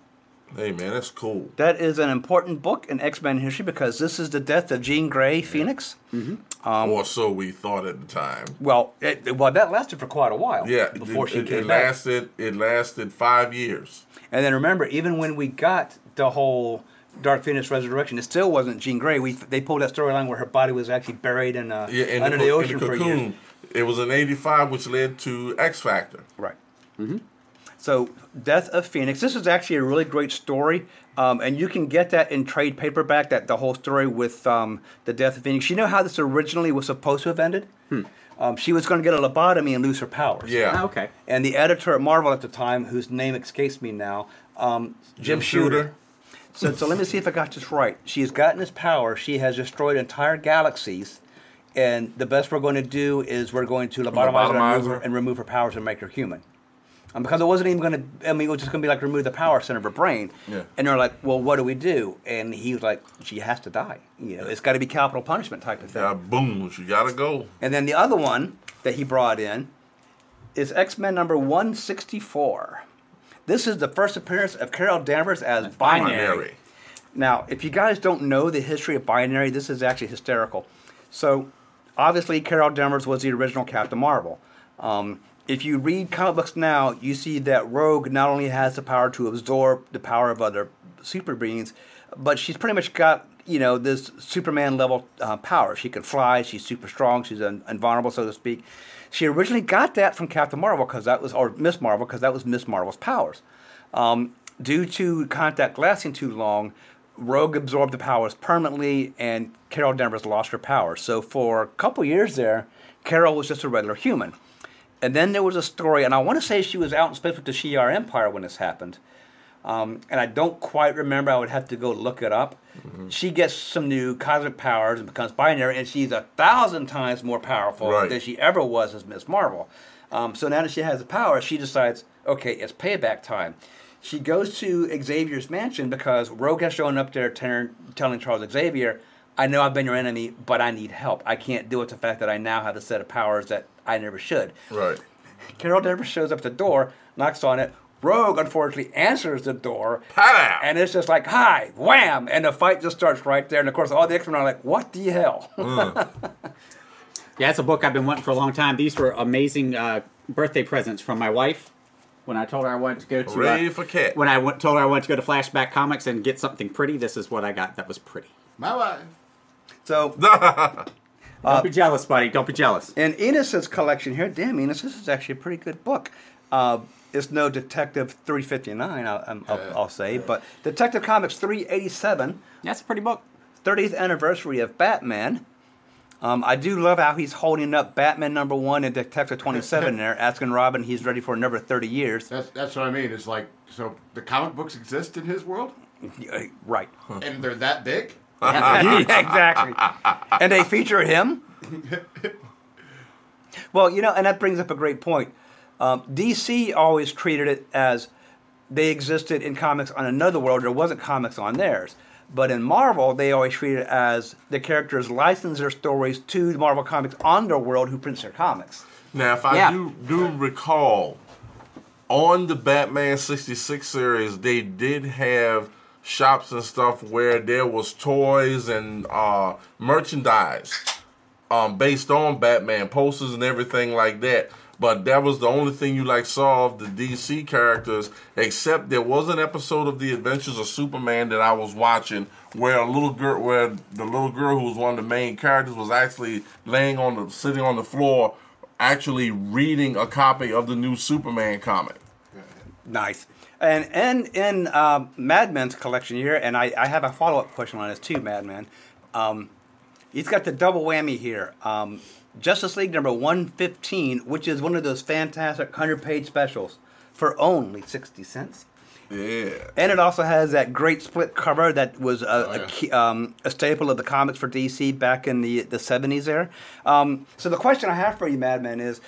[0.57, 1.51] Hey man, that's cool.
[1.57, 4.83] That is an important book in X Men history because this is the death of
[4.83, 5.97] Jean Grey Phoenix.
[6.13, 8.47] Um, or so we thought at the time.
[8.61, 10.69] Well, it, well, that lasted for quite a while.
[10.69, 11.85] Yeah, before it, she it, came it back.
[11.85, 12.31] lasted.
[12.39, 14.07] It lasted five years.
[14.33, 16.85] And then remember, even when we got the whole
[17.21, 19.19] Dark Phoenix resurrection, it still wasn't Jean Grey.
[19.19, 22.39] We they pulled that storyline where her body was actually buried in, uh, Yeah, under
[22.39, 23.35] the, the, ocean the for years.
[23.73, 26.23] It was in '85, which led to X Factor.
[26.39, 26.55] Right.
[27.85, 28.09] So,
[28.43, 29.21] Death of Phoenix.
[29.21, 30.87] This is actually a really great story,
[31.19, 33.29] um, and you can get that in trade paperback.
[33.29, 35.69] That the whole story with um, the Death of Phoenix.
[35.69, 37.67] You know how this originally was supposed to have ended.
[38.39, 40.51] Um, she was going to get a lobotomy and lose her powers.
[40.51, 40.73] Yeah.
[40.75, 41.11] Ah, okay.
[41.29, 45.25] And the editor at Marvel at the time, whose name escapes me now, um, Jim,
[45.25, 45.77] Jim Shooter.
[45.77, 45.95] Shooter.
[46.55, 47.99] So, so let me see if I got this right.
[48.07, 49.15] She has gotten this power.
[49.15, 51.21] She has destroyed entire galaxies.
[51.77, 54.87] And the best we're going to do is we're going to lobotomize, her, and remove
[54.87, 55.01] her her.
[55.03, 56.41] and remove her powers and make her human.
[57.15, 58.89] Um, because it wasn't even going to, I mean, it was just going to be
[58.89, 60.33] like remove the power center of her brain.
[60.49, 60.65] Yeah.
[60.77, 62.17] And they're like, well, what do we do?
[62.27, 64.01] And he was like, she has to die.
[64.19, 66.03] You know, it's got to be capital punishment type of thing.
[66.03, 67.47] Yeah, boom, she gotta go.
[67.63, 69.69] And then the other one that he brought in
[70.57, 72.83] is X Men number 164.
[73.47, 76.17] This is the first appearance of Carol Danvers as Binary.
[76.17, 76.55] Binary.
[77.15, 80.67] Now, if you guys don't know the history of Binary, this is actually hysterical.
[81.11, 81.49] So,
[81.97, 84.41] obviously, Carol Danvers was the original Captain Marvel.
[84.81, 88.83] Um, if you read comic books now, you see that Rogue not only has the
[88.83, 90.71] power to absorb the power of other
[91.03, 91.75] super beings,
[92.17, 95.77] but she's pretty much got you know this Superman level uh, power.
[95.77, 96.43] She can fly.
[96.43, 97.25] She's super strong.
[97.25, 98.65] She's un- invulnerable, so to speak.
[99.11, 102.33] She originally got that from Captain Marvel because that was, or Miss Marvel because that
[102.33, 103.43] was Miss Marvel's powers.
[103.93, 106.73] Um, due to contact lasting too long,
[107.17, 111.01] Rogue absorbed the powers permanently, and Carol Danvers lost her powers.
[111.01, 112.67] So for a couple years there,
[113.05, 114.33] Carol was just a regular human.
[115.03, 117.15] And then there was a story, and I want to say she was out in
[117.15, 118.99] space with the Shi'ar Empire when this happened.
[119.65, 121.31] Um, and I don't quite remember.
[121.31, 122.57] I would have to go look it up.
[123.09, 127.39] She gets some new cosmic powers and becomes binary, and she's a thousand times more
[127.39, 128.09] powerful Right.
[128.11, 129.69] than she ever was as Miss Marvel.
[130.11, 133.55] Um, so now that she has the power, she decides, okay, it's payback time.
[134.01, 139.01] She goes to Xavier's mansion because Rogue has shown up there telling, telling Charles Xavier,
[139.39, 141.23] I know I've been your enemy, but I need help.
[141.25, 143.67] I can't deal with the fact that I now have a set of powers that
[143.87, 144.53] I never should.
[144.71, 144.99] Right.
[145.59, 147.73] Carol never shows up at the door, knocks on it.
[148.03, 150.03] Rogue, unfortunately, answers the door.
[150.11, 150.61] Pow!
[150.63, 152.29] And it's just like, hi, wham!
[152.31, 153.61] And the fight just starts right there.
[153.61, 155.51] And of course, all the X Men are like, what the hell?
[157.39, 158.77] Yeah, it's a book I've been wanting for a long time.
[158.77, 161.73] These were amazing uh, birthday presents from my wife
[162.27, 163.31] when I told her I wanted to go to.
[163.31, 164.17] Hooray uh, for cat.
[164.17, 166.97] When I told her I wanted to go to Flashback Comics and get something pretty,
[166.97, 168.29] this is what I got that was pretty.
[168.57, 169.01] My wife.
[169.85, 170.11] so,
[171.45, 172.29] Don't be jealous, buddy.
[172.29, 172.91] Don't be jealous.
[172.95, 176.11] in Enos's collection here, damn, Enos, this is actually a pretty good book.
[176.51, 176.79] Uh,
[177.13, 182.41] it's no Detective 359, I'll, I'm- I'll, I'll say, but Detective Comics 387.
[182.63, 183.23] That's a pretty book.
[183.65, 185.47] 30th anniversary of Batman.
[186.23, 190.19] Um, I do love how he's holding up Batman number one and Detective 27 there,
[190.19, 192.29] asking Robin he's ready for another 30 years.
[192.29, 193.11] That's that's what I mean.
[193.13, 195.73] It's like so the comic books exist in his world,
[196.19, 196.89] Yeah, Right.
[197.23, 198.15] and they're that big.
[198.85, 199.73] Yeah, exactly.
[200.41, 201.43] And they feature him.
[203.73, 205.33] well, you know, and that brings up a great point.
[205.81, 208.09] Um, DC always treated it as
[208.71, 210.63] they existed in comics on another world.
[210.63, 211.97] There wasn't comics on theirs.
[212.35, 216.83] But in Marvel, they always treat it as the characters license their stories to Marvel
[216.83, 218.85] Comics on their world who prints their comics.
[219.13, 219.71] Now, if I Yeah.
[219.71, 221.19] do do recall,
[222.09, 225.69] on the Batman '66 series, they did have
[226.05, 230.85] shops and stuff where there was toys and uh, merchandise
[231.51, 234.51] um, based on Batman posters and everything like that.
[234.79, 239.01] But that was the only thing you like saw of the DC characters, except there
[239.01, 243.13] was an episode of The Adventures of Superman that I was watching where a little
[243.13, 246.99] girl, where the little girl who was one of the main characters was actually laying
[246.99, 248.35] on the, sitting on the floor,
[248.81, 251.97] actually reading a copy of the new Superman comic.
[252.85, 253.27] Nice.
[253.65, 257.79] And and in um, Madman's collection here, and I, I have a follow up question
[257.79, 258.67] on this too, Madman.
[259.13, 259.51] Um,
[260.13, 261.55] he's got the double whammy here.
[261.63, 262.01] Um,
[262.41, 266.79] Justice League number one fifteen, which is one of those fantastic hundred page specials
[267.13, 268.67] for only sixty cents.
[269.11, 269.51] Yeah.
[269.77, 272.65] And it also has that great split cover that was a, Oh, a, yeah.
[272.67, 276.25] key, um, a staple of the comics for DC back in the the seventies.
[276.25, 276.51] There.
[276.87, 279.01] Um, so the question I have for you, Madman, is,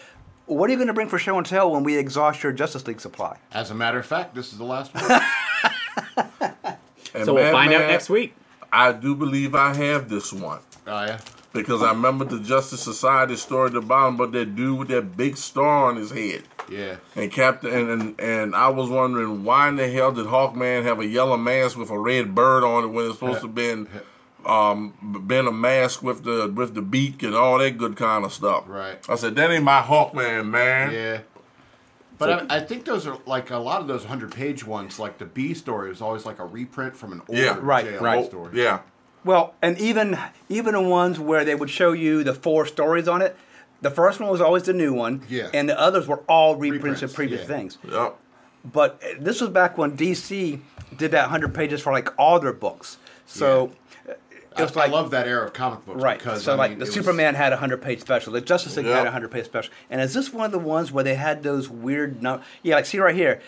[0.46, 2.86] what are you going to bring for show and tell when we exhaust your Justice
[2.86, 3.36] League supply?
[3.52, 5.04] As a matter of fact, this is the last one.
[7.24, 8.34] So we'll find out next week.
[8.70, 10.60] I do believe I have this one.
[10.86, 11.18] oh yeah.
[11.54, 15.16] Because I remember the Justice Society story at the bottom, but that dude with that
[15.16, 16.42] big star on his head.
[16.68, 16.96] Yeah.
[17.14, 21.00] And Captain and, and and I was wondering why in the hell did Hawkman have
[21.00, 23.88] a yellow mask with a red bird on it when it's supposed to been
[24.46, 28.32] um been a mask with the with the beak and all that good kind of
[28.32, 28.64] stuff.
[28.66, 28.98] Right.
[29.08, 30.92] I said that ain't my Hawkman, man.
[30.92, 31.20] Yeah.
[32.18, 34.98] But I, I think those are like a lot of those hundred page ones.
[34.98, 37.58] Like the B story is always like a reprint from an older Yeah.
[37.60, 38.24] Right, JLA right.
[38.24, 38.58] story.
[38.58, 38.80] Yeah.
[39.24, 43.22] Well, and even even the ones where they would show you the four stories on
[43.22, 43.36] it,
[43.82, 45.50] the first one was always the new one, Yeah.
[45.52, 47.46] and the others were all reprints of previous yeah.
[47.46, 47.78] things.
[47.90, 48.16] Yep.
[48.72, 50.60] But uh, this was back when DC
[50.96, 52.98] did that hundred pages for like all their books.
[53.26, 53.72] So it
[54.58, 56.18] I, like I love that era of comic books Right.
[56.18, 58.32] because so I like mean, the it was- Superman had a hundred page special.
[58.32, 58.98] The Justice League Yeah.
[58.98, 59.72] had a hundred page special.
[59.90, 62.22] And is this one of the ones where they had those weird
[62.62, 63.40] Yeah, like see right here.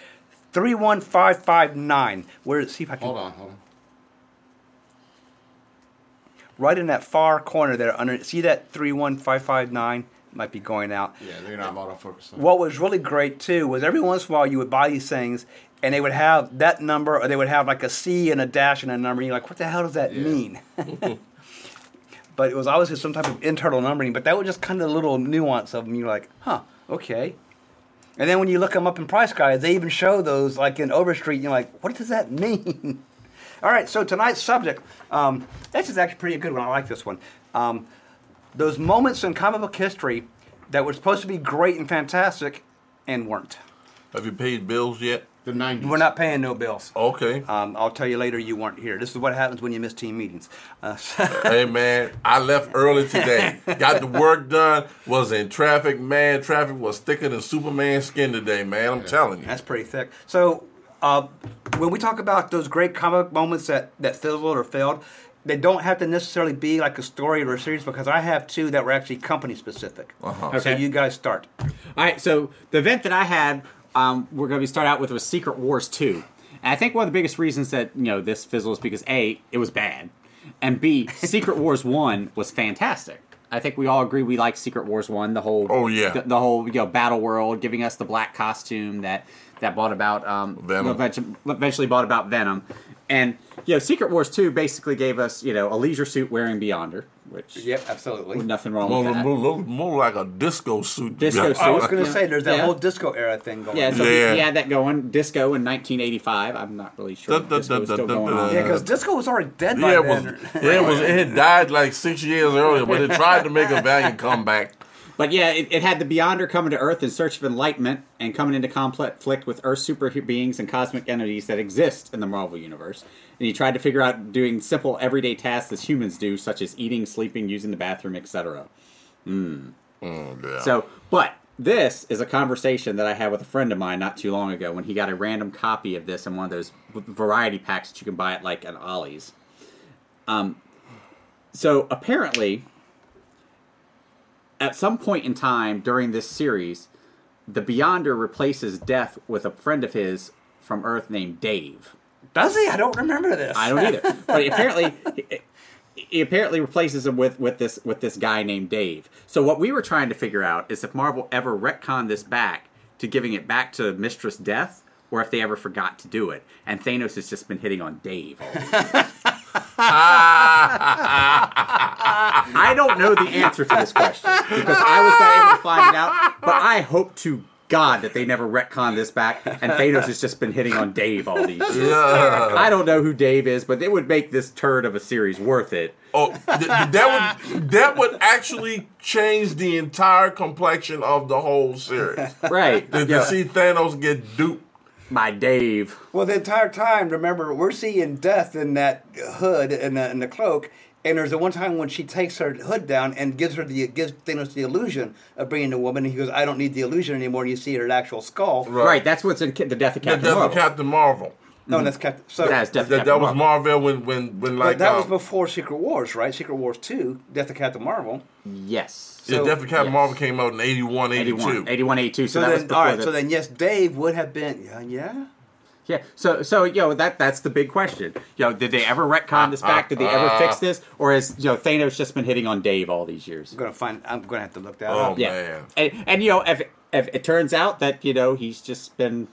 [0.53, 2.25] Three one five five nine.
[2.45, 3.57] Where see if I can Hold on, hold on.
[6.57, 10.53] right in that far corner there under see that three one five five nine might
[10.53, 11.15] be going out.
[11.21, 12.33] Yeah, they're not autofocus.
[12.35, 12.41] on.
[12.41, 15.09] What was really great too was every once in a while you would buy these
[15.09, 15.47] things
[15.83, 18.47] and they would have that number or they would have like a C and a
[18.47, 20.23] dash and a number and you're like, what the hell does that Yeah.
[20.25, 20.61] mean?
[22.37, 24.89] but it was obviously some type of internal numbering, but that was just kind of
[24.91, 25.95] a little nuance of them.
[25.95, 27.35] You're like, huh, okay.
[28.17, 30.79] And then when you look them up in price guides, they even show those like
[30.81, 31.41] in Overstreet.
[31.41, 33.03] You're like, what does that mean?
[33.63, 36.63] All right, so tonight's subject, um, this is actually pretty good one.
[36.63, 37.19] I like this one.
[37.55, 37.87] Um,
[38.59, 40.25] those moments in comic book history
[40.71, 42.65] that were supposed to be great and fantastic
[43.07, 43.57] and weren't.
[44.13, 45.25] Have you paid bills yet?
[45.45, 45.89] The 90s.
[45.89, 46.93] We're not paying no bills.
[46.95, 47.43] Okay.
[47.45, 48.99] Um, I'll tell you later you weren't here.
[48.99, 50.51] This is what happens when you miss team meetings.
[50.83, 50.95] Uh,
[51.45, 53.61] hey man, I left early today.
[53.79, 54.89] Got the work done.
[55.07, 56.43] Was in traffic, man.
[56.43, 58.93] Traffic was thicker than Superman's skin today, man.
[58.93, 59.47] I'm telling you.
[59.47, 60.11] That's pretty thick.
[60.27, 60.65] So,
[61.01, 61.29] uh,
[61.79, 65.05] when we talk about those great comic moments that, that fizzled or failed,
[65.49, 68.47] they don't have to necessarily be like a story or a series because I have
[68.47, 70.15] two that were actually company specific.
[70.23, 70.61] Uh-huh.
[70.61, 70.81] So Okay.
[70.81, 71.47] you guys start.
[71.61, 73.63] All right, so the event that I had,
[73.95, 76.23] um, we're going to start out with was Secret Wars 2.
[76.63, 79.03] And I think one of the biggest reasons that, you know, this fizzled is because
[79.09, 80.11] A, it was bad,
[80.63, 83.21] and B, Secret Wars 1 was fantastic.
[83.51, 86.11] I think we all agree we like Secret Wars 1, the whole Oh, yeah.
[86.11, 89.27] the, the whole, you know, battle world, giving us the black costume that
[89.61, 90.87] that brought about um Venom.
[90.89, 92.63] eventually, eventually brought about Venom.
[93.11, 96.61] And you know, Secret Wars 2 basically gave us, you know, a leisure suit wearing
[96.61, 98.39] Beyonder, which Yep, absolutely.
[98.39, 99.25] nothing wrong More, with that.
[99.25, 101.19] more, more like a disco suit.
[101.19, 101.61] Disco suit.
[101.63, 102.13] I was going to Yeah.
[102.15, 102.65] say there's that Yeah.
[102.65, 103.77] whole disco era thing going.
[103.77, 104.35] Yeah, so Yeah.
[104.35, 105.11] he had that going.
[105.11, 106.55] Disco in 1985.
[106.55, 107.41] I'm not really sure.
[107.41, 108.55] Da, da, disco da, is da, still da, going da, on.
[108.55, 110.23] Yeah, because disco was already dead by Yeah, it was.
[110.25, 110.39] then.
[110.63, 111.01] Yeah, it was.
[111.01, 114.75] It had died like six years earlier, but it tried to make a valiant comeback.
[115.19, 118.33] But yeah, it, it had the Beyonder coming to Earth in search of enlightenment and
[118.33, 122.57] coming into conflict with Earth super beings and cosmic entities that exist in the Marvel
[122.57, 123.03] universe.
[123.03, 126.79] And he tried to figure out doing simple everyday tasks as humans do, such as
[126.79, 128.69] eating, sleeping, using the bathroom, etc.
[129.27, 130.61] Mm, yeah.
[130.61, 134.17] So, but this is a conversation that I had with a friend of mine not
[134.17, 136.71] too long ago when he got a random copy of this in one of those
[136.95, 139.33] variety packs that you can buy at like an Ollie's.
[140.29, 140.63] Um,
[141.53, 142.65] so apparently,
[144.61, 146.89] at some point in time during this series,
[147.47, 151.95] the Beyonder replaces Death with a friend of his from Earth named Dave.
[152.35, 152.69] Does he?
[152.69, 153.57] I don't remember this.
[153.57, 154.17] I don't either.
[154.27, 155.41] but apparently, he,
[155.95, 159.09] he apparently replaces him with, with this with this guy named Dave.
[159.27, 162.69] So what we were trying to figure out is if Marvel ever retconned this back
[162.99, 166.43] to giving it back to Mistress Death, or if they ever forgot to do it.
[166.67, 168.41] And Thanos has just been hitting on Dave.
[169.55, 169.79] all these years.
[172.61, 175.95] I don't know the answer to this question because I was not able to find
[175.95, 176.41] it out.
[176.41, 180.41] But I hope to God that they never retcon this back, and Thanos has just
[180.41, 181.91] been hitting on Dave all these years.
[181.91, 182.55] yeah.
[182.57, 185.39] I don't know who Dave is, but it would make this turd of a series
[185.39, 185.95] worth it.
[186.15, 192.31] Oh, th- that would that would actually change the entire complexion of the whole series.
[192.51, 192.91] Right.
[192.91, 193.25] To, to Yeah.
[193.25, 194.65] see Thanos get duped.
[195.11, 195.99] My Dave.
[196.13, 200.29] Well, the entire time, remember, we're seeing death in that hood and the, in the
[200.29, 200.71] cloak.
[201.05, 203.87] And there's the one time when she takes her hood down and gives her the
[203.87, 206.05] gives Thanos the illusion of being a woman.
[206.05, 208.65] And he goes, "I don't need the illusion anymore." And you see her actual skull.
[208.65, 209.03] Right.
[209.03, 210.57] that's what's in the Death of That, Captain that's Marvel.
[210.57, 211.35] Captain Marvel.
[211.69, 211.85] No, mm-hmm.
[211.85, 212.25] that's Captain.
[212.29, 213.79] So That's Death That, Captain that was Marvel.
[213.79, 216.35] Marvel when when when but like that was um, before Secret Wars, right?
[216.35, 218.23] Secret Wars two, Death of Captain Marvel.
[218.45, 219.23] Yes.
[219.27, 219.93] yeah, Death of Captain yes.
[219.93, 221.37] Marvel came out in 81, 82.
[221.37, 222.29] 81, 81, 82.
[222.29, 222.97] So, So that was then, before all right.
[222.97, 224.65] the, So then, yes, Dave would have been.
[224.65, 225.27] Yeah, yeah.
[225.89, 226.03] Yeah.
[226.17, 228.13] So so you know that that's the big question.
[228.37, 229.89] You know, did they ever retcon this back?
[229.89, 230.81] Did they ever fix uh, uh, this?
[230.99, 233.53] Or has you know Thanos just been hitting on Dave all these years?
[233.53, 234.03] I'm gonna find.
[234.05, 235.19] I'm gonna have to look that Oh, up.
[235.19, 235.31] Yeah.
[235.31, 235.65] man.
[235.79, 239.29] And, and you know, if, if it turns out that, you know, he's just been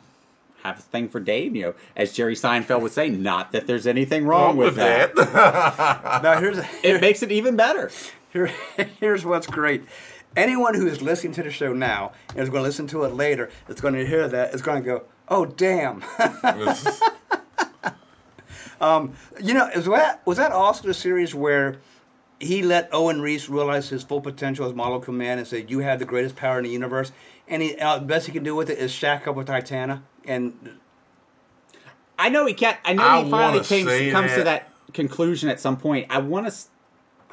[0.65, 3.87] have a thing for Dave, you know, as Jerry Seinfeld would say, not that there's
[3.87, 5.15] anything wrong with, that.
[6.23, 7.91] Now here's It makes it even better.
[8.31, 8.51] Here,
[8.99, 9.83] here's what's great.
[10.35, 13.13] Anyone who is listening to the show now and is going to listen to it
[13.13, 16.03] later is going to hear that is going to go, "Oh damn!"
[19.41, 21.77] you know, is that was that also the series where
[22.41, 25.99] he let Owen Reece realize his full potential as Molecule Man and said, "You have
[25.99, 27.13] the greatest power in the universe,"
[27.47, 30.01] and he, uh, the best he can do with it is shack up with Titana
[30.27, 30.77] and
[32.17, 32.77] I know he can't.
[32.85, 36.07] I know I he finally came, say comes to that- that conclusion at some point.
[36.09, 36.53] I want to.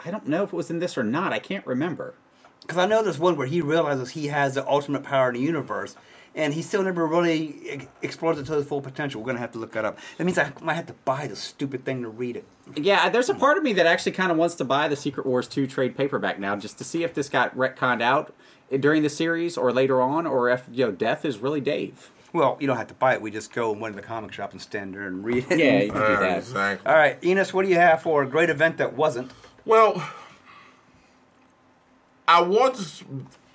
[0.04, 1.32] I don't know if it was in this or not.
[1.32, 2.14] I can't remember.
[2.62, 5.40] Because I know there's one where he realizes he has the ultimate power in the
[5.40, 5.96] universe,
[6.34, 7.40] and he still never really
[7.72, 9.20] e- explored it to its full potential.
[9.20, 9.98] We're gonna have to look that up.
[10.16, 12.44] That means I might have to buy the stupid thing to read it.
[12.76, 15.26] Yeah, there's a part of me that actually kind of wants to buy the Secret
[15.26, 18.32] Wars 2 trade paperback now just to see if this got retconned out
[18.80, 22.10] during the series or later on or if, you know, Death is really Dave.
[22.32, 23.20] Well, you don't have to buy it.
[23.20, 25.58] We just go in one of the comic shop and stand there and read it.
[25.58, 26.38] Yeah, you can do that.
[26.38, 26.90] exactly.
[26.90, 29.30] All right, Enos, what do you have for a great event that wasn't?
[29.64, 30.02] Well,
[32.26, 33.04] I want to.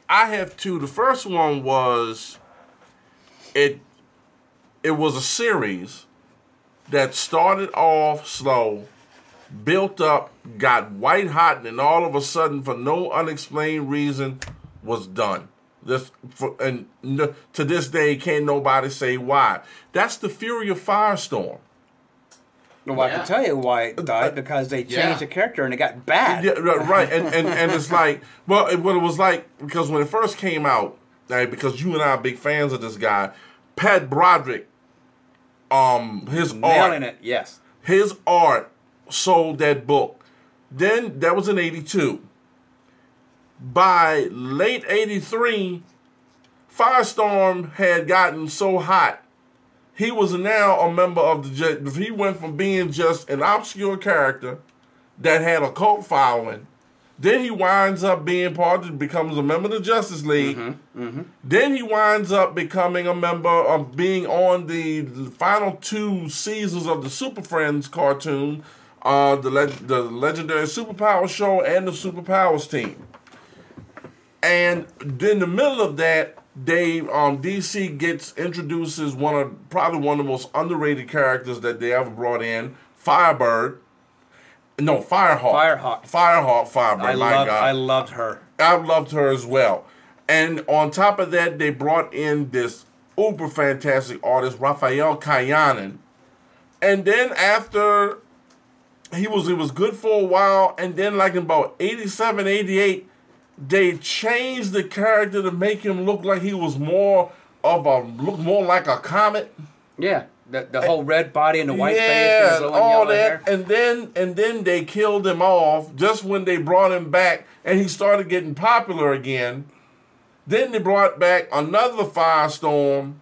[0.07, 0.79] I have two.
[0.79, 2.37] The first one was
[3.55, 3.79] it.
[4.83, 6.05] It was a series
[6.89, 8.85] that started off slow,
[9.63, 14.39] built up, got white hot, and then all of a sudden, for no unexplained reason,
[14.83, 15.49] was done.
[15.87, 19.61] This for, and n- to this day, can't nobody say why.
[19.93, 21.59] That's the Fury of Firestorm.
[22.85, 23.17] Well, I Yeah.
[23.17, 25.13] can tell you why it died because they changed Yeah.
[25.15, 26.43] the character and it got bad.
[26.43, 27.11] Yeah, right, right.
[27.11, 30.37] And, and and it's like, well, it, what it was like because when it first
[30.37, 30.97] came out,
[31.29, 33.31] like, because you and I are big fans of this guy,
[33.77, 34.67] Pat Broderick,
[35.71, 37.59] um, his Nailing art, it, yes.
[37.81, 38.71] his art
[39.09, 40.23] sold that book.
[40.71, 42.21] Then that was in '82.
[43.59, 45.81] By late '83,
[46.71, 49.23] Firestorm had gotten so hot.
[49.95, 51.91] He was now a member of the.
[51.91, 54.59] He went from being just an obscure character
[55.17, 56.67] that had a cult following.
[57.19, 60.55] Then he winds up being part of, becomes a member of the Justice League.
[61.43, 65.01] Then he winds up becoming a member of being on the
[65.39, 68.63] final two seasons of the Super Friends cartoon,
[69.01, 73.07] uh, the leg the legendary Superpower show and the Superpowers team.
[74.41, 80.19] And in the middle of that, they um, DC gets introduces one of probably one
[80.19, 83.81] of the most underrated characters that they ever brought in, Firebird.
[84.79, 85.39] No, Firehawk.
[85.39, 86.07] Firehawk.
[86.07, 86.67] Firehawk.
[86.67, 87.05] Firebird.
[87.05, 87.63] I my loved, God.
[87.63, 88.41] I loved her.
[88.59, 89.85] I loved her as well.
[90.27, 92.85] And on top of that, they brought in this
[93.17, 95.97] uber fantastic artist, Rafael Kayanan.
[96.81, 98.19] And then after
[99.15, 103.09] he was it was good for a while, and then like in about 87, 88,
[103.57, 107.31] they changed the character to make him look like he was more
[107.63, 109.53] of a look more like a comet.
[109.97, 113.15] Yeah, the, the whole red body and the white face yeah, and and all that,
[113.15, 113.43] hair.
[113.47, 117.79] and then and then they killed him off just when they brought him back, and
[117.79, 119.65] he started getting popular again.
[120.45, 123.15] Then they brought back another Firestorm,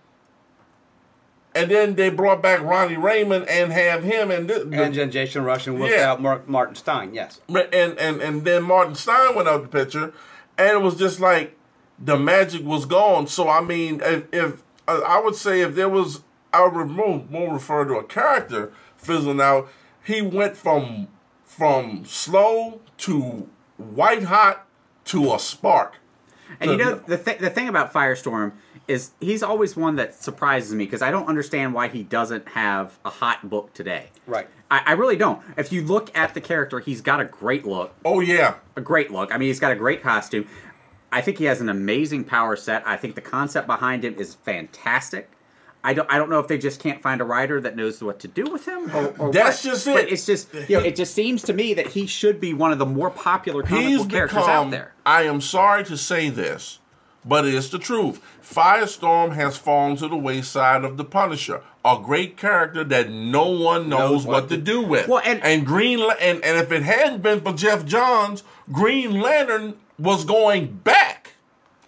[1.56, 5.10] and then they brought back Ronnie Raymond and have him and th- the- And then
[5.10, 6.22] Jason Russian without Yeah.
[6.22, 7.40] Mark, Martin Stein, yes.
[7.48, 10.14] and and and then Martin Stein went out the picture,
[10.58, 11.56] and it was just like
[11.98, 13.26] the magic was gone.
[13.28, 16.22] So I mean, if, if uh, I would say if there was,
[16.54, 19.68] I would more, more refer to a character fizzling out.
[20.04, 21.08] He went from
[21.44, 24.68] from slow to white hot
[25.06, 25.96] to a spark.
[26.60, 28.52] And you know the th- the thing about Firestorm
[28.88, 33.00] is he's always one that surprises me because I don't understand why he doesn't have
[33.04, 34.10] a hot book today.
[34.28, 34.48] Right.
[34.70, 35.42] I, I really don't.
[35.58, 39.12] If you look at the character, he's got a great look, Oh yeah, a great
[39.12, 39.34] look.
[39.34, 40.48] I mean, he's got a great costume.
[41.12, 42.84] I think he has an amazing power set.
[42.86, 45.30] I think the concept behind him is fantastic.
[45.84, 46.12] I don't.
[46.12, 48.46] I don't know if they just can't find a writer that knows what to do
[48.52, 48.90] with him.
[48.96, 49.72] Or, or That's what.
[49.72, 50.12] just But it.
[50.14, 50.84] it's just you know.
[50.84, 53.98] It just seems to me that he should be one of the more popular comic
[54.00, 54.50] book characters become.
[54.68, 54.94] out there.
[55.06, 56.80] I am sorry to say this,
[57.26, 58.22] but it's the truth.
[58.44, 63.90] Firestorm has fallen to the wayside of the Punisher, a great character that no one
[63.90, 65.08] knows, Knows what, what to to- do with.
[65.08, 69.76] Well, and- Green La- and and if it hadn't been for Geoff Johns, Green Lantern
[69.98, 71.34] was going back.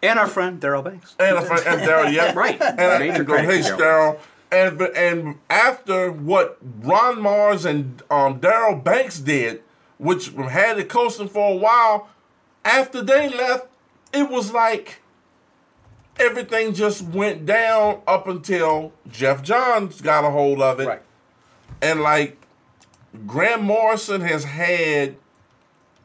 [0.03, 1.15] And our friend Darryl Banks.
[1.19, 2.61] And, if, and Daryl, yeah, Right.
[2.61, 3.77] And I Major and go, hey, Daryl.
[3.79, 4.19] Daryl.
[4.51, 9.61] And and after what Ron Marz and um, Darryl Banks did,
[9.97, 12.09] which had it coasting for a while,
[12.63, 13.67] after they left,
[14.13, 15.01] it was like
[16.19, 20.87] everything just went down up until Geoff Johns got a hold of it.
[20.87, 21.01] Right.
[21.81, 22.37] And like
[23.25, 25.15] Grant Morrison has had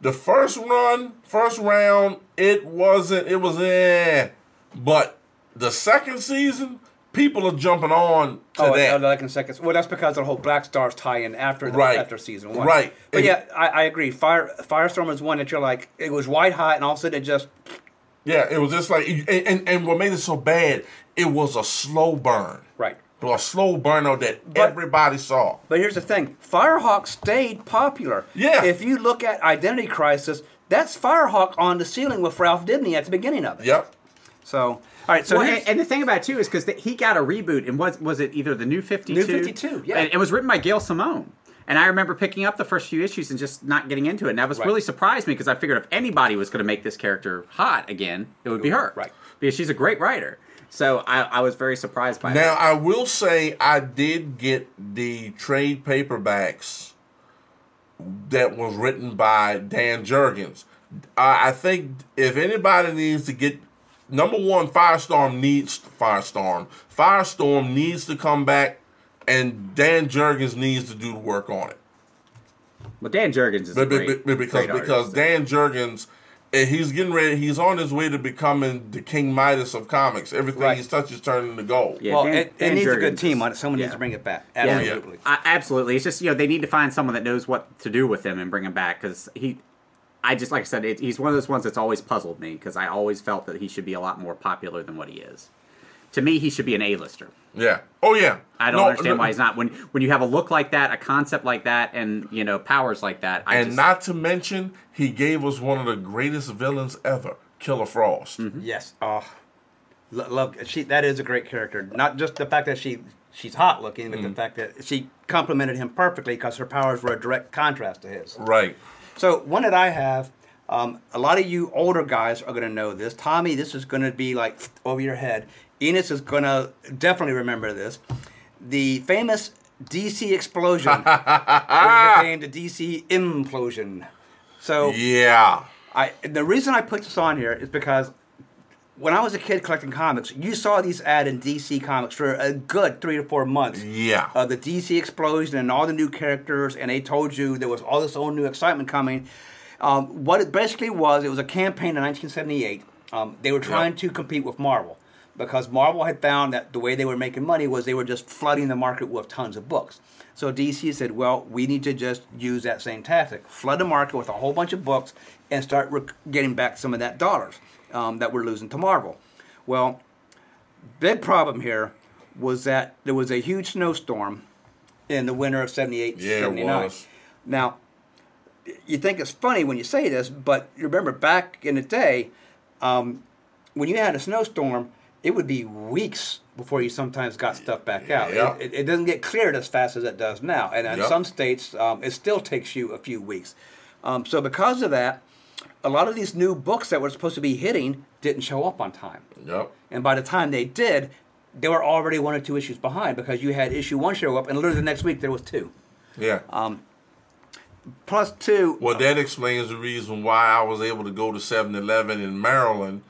[0.01, 4.31] the first run, first round, it wasn't, it was eh.
[4.75, 5.19] But
[5.55, 6.81] the second season,
[7.13, 8.97] people are jumping on to Oh, that.
[8.97, 9.61] uh, like in seconds.
[9.61, 11.99] Well, that's because of the whole Black Stars tie-in after the, Right.
[11.99, 12.67] after season one.
[12.67, 12.93] Right.
[13.11, 14.11] But And- yeah, I, I agree.
[14.11, 17.01] Fire Firestorm is one that you're like, it was white hot, and all of a
[17.03, 17.49] sudden it just
[18.25, 20.85] yeah, it was just like, and, and, and what made it so bad,
[21.17, 22.61] it was a slow burn.
[22.79, 22.97] right.
[23.25, 25.59] A slow burnout that But- everybody saw.
[25.69, 28.25] But here's the thing: Firehawk stayed popular.
[28.35, 28.65] Yeah.
[28.65, 33.05] If you look at Identity Crisis, that's Firehawk on the ceiling with Ralph Dibny at
[33.05, 33.67] the beginning of it.
[33.67, 33.95] Yep.
[34.43, 35.25] So, all right.
[35.25, 37.69] So well, and, and the thing about it too is because he got a reboot,
[37.69, 39.21] and was was it either the New Fifty Two?
[39.21, 39.99] New 52, yeah.
[39.99, 41.31] And it was written by Gail Simone.
[41.73, 44.31] And I remember picking up the first few issues and just not getting into it.
[44.31, 44.67] And that was Right.
[44.67, 47.89] really surprised me because I figured if anybody was going to make this character hot
[47.89, 48.93] again, it would be her.
[48.95, 49.11] Right.
[49.41, 50.39] Because she's a great writer.
[50.69, 52.61] So I, I was very surprised by Now that.
[52.61, 56.93] Now, I will say I did get the trade paperbacks
[58.29, 60.65] that was written by Dan Jurgens.
[61.17, 63.59] I I think if anybody needs to get
[64.11, 66.67] number one, Firestorm needs Firestorm.
[66.95, 68.79] Firestorm needs to come back,
[69.29, 71.79] and Dan Jurgens needs to do the work on it.
[73.01, 75.13] Well, Dan Jurgens is But, but- great, but- because great because.
[75.13, 76.07] Dan Jurgens,
[76.53, 77.37] he's getting ready.
[77.37, 80.33] He's on his way to becoming the King Midas of comics.
[80.33, 80.77] Everything Right.
[80.79, 81.99] he touches turns into gold.
[82.01, 83.57] Yeah, well, Dan- it, it Dan needs a good team on it.
[83.57, 84.47] Someone needs to bring it back.
[84.55, 84.67] Yeah.
[84.79, 85.19] Absolutely.
[85.27, 85.97] I, absolutely.
[85.97, 88.25] It's just you know they need to find someone that knows what to do with
[88.25, 89.59] him and bring him back because he,
[90.23, 92.53] I just like I said, it, he's one of those ones that's always puzzled me
[92.53, 95.21] because I always felt that he should be a lot more popular than what he
[95.21, 95.51] is.
[96.13, 97.29] To me, he should be an A-lister.
[97.55, 97.81] Yeah.
[98.03, 98.39] Oh yeah.
[98.59, 99.57] I don't No, understand no, why he's not.
[99.57, 102.59] When when you have a look like that, a concept like that, and you know
[102.59, 105.97] powers like that, I And just, not to mention, he gave us one of the
[105.97, 108.39] greatest villains ever, Killer Frost.
[108.41, 108.61] Mm-hmm.
[108.63, 108.95] Yes.
[109.03, 109.25] Oh,
[110.11, 110.57] lo- love.
[110.67, 111.83] She that is a great character.
[111.95, 113.01] Not just the fact that she
[113.31, 114.23] she's hot looking, but Mm.
[114.31, 118.09] the fact that she complemented him perfectly because her powers were a direct contrast to
[118.09, 118.37] his.
[118.39, 118.77] Right.
[119.17, 120.31] So one that I have,
[120.73, 123.13] um, a lot of you older guys are going to know this.
[123.13, 125.47] Tommy, this is going to be like over your head.
[125.83, 127.99] Enos is going to definitely remember this.
[128.59, 129.51] The famous
[129.85, 134.07] DC explosion which became the DC implosion.
[134.61, 135.65] So Yeah.
[135.95, 138.13] I the reason I put this on here is because
[138.97, 142.35] when I was a kid collecting comics, you saw these ad in DC Comics for
[142.35, 143.83] a good three to four months.
[143.83, 144.31] Yeah.
[144.35, 147.83] Of the DC explosion and all the new characters, and they told you there was
[147.83, 149.29] all this old new excitement coming.
[149.83, 152.83] Um, what it basically was, it was a campaign in 1978.
[153.13, 154.97] Um, they were trying to compete with Marvel
[155.37, 158.29] because Marvel had found that the way they were making money was they were just
[158.31, 160.01] flooding the market with tons of books.
[160.35, 164.17] So DC said, well, we need to just use that same tactic, flood the market
[164.17, 165.13] with a whole bunch of books,
[165.51, 167.57] and start rec- getting back some of that dollars
[167.93, 169.19] um, that we're losing to Marvel.
[169.67, 170.01] Well,
[171.01, 171.93] big problem here
[172.39, 174.43] was that there was a huge snowstorm
[175.09, 176.85] in the winter of 78 Yeah, it 79.
[176.85, 177.07] was.
[177.45, 177.77] Now,
[178.87, 182.31] you think it's funny when you say this, but you remember back in the day,
[182.81, 183.23] um,
[183.75, 184.91] when you had a snowstorm,
[185.23, 188.35] it would be weeks before you sometimes got stuff back out.
[188.35, 188.57] Yeah.
[188.57, 190.71] It, it, doesn't get cleared as fast as it does now.
[190.75, 191.09] And in Yep.
[191.09, 193.55] some states, um, it still takes you a few weeks.
[194.05, 195.23] Um, so, because of that,
[195.85, 198.81] a lot of these new books that were supposed to be hitting didn't show up
[198.81, 199.23] on time.
[199.47, 199.71] Yep.
[199.91, 201.11] And by the time they did,
[201.59, 204.49] they were already one or two issues behind because you had issue one show up,
[204.49, 205.71] and literally the next week there was two.
[206.19, 206.41] Yeah.
[206.51, 206.83] Um,
[208.07, 208.79] Plus two.
[208.81, 213.03] well, that explains the reason why I was able to go to 7-Eleven in Maryland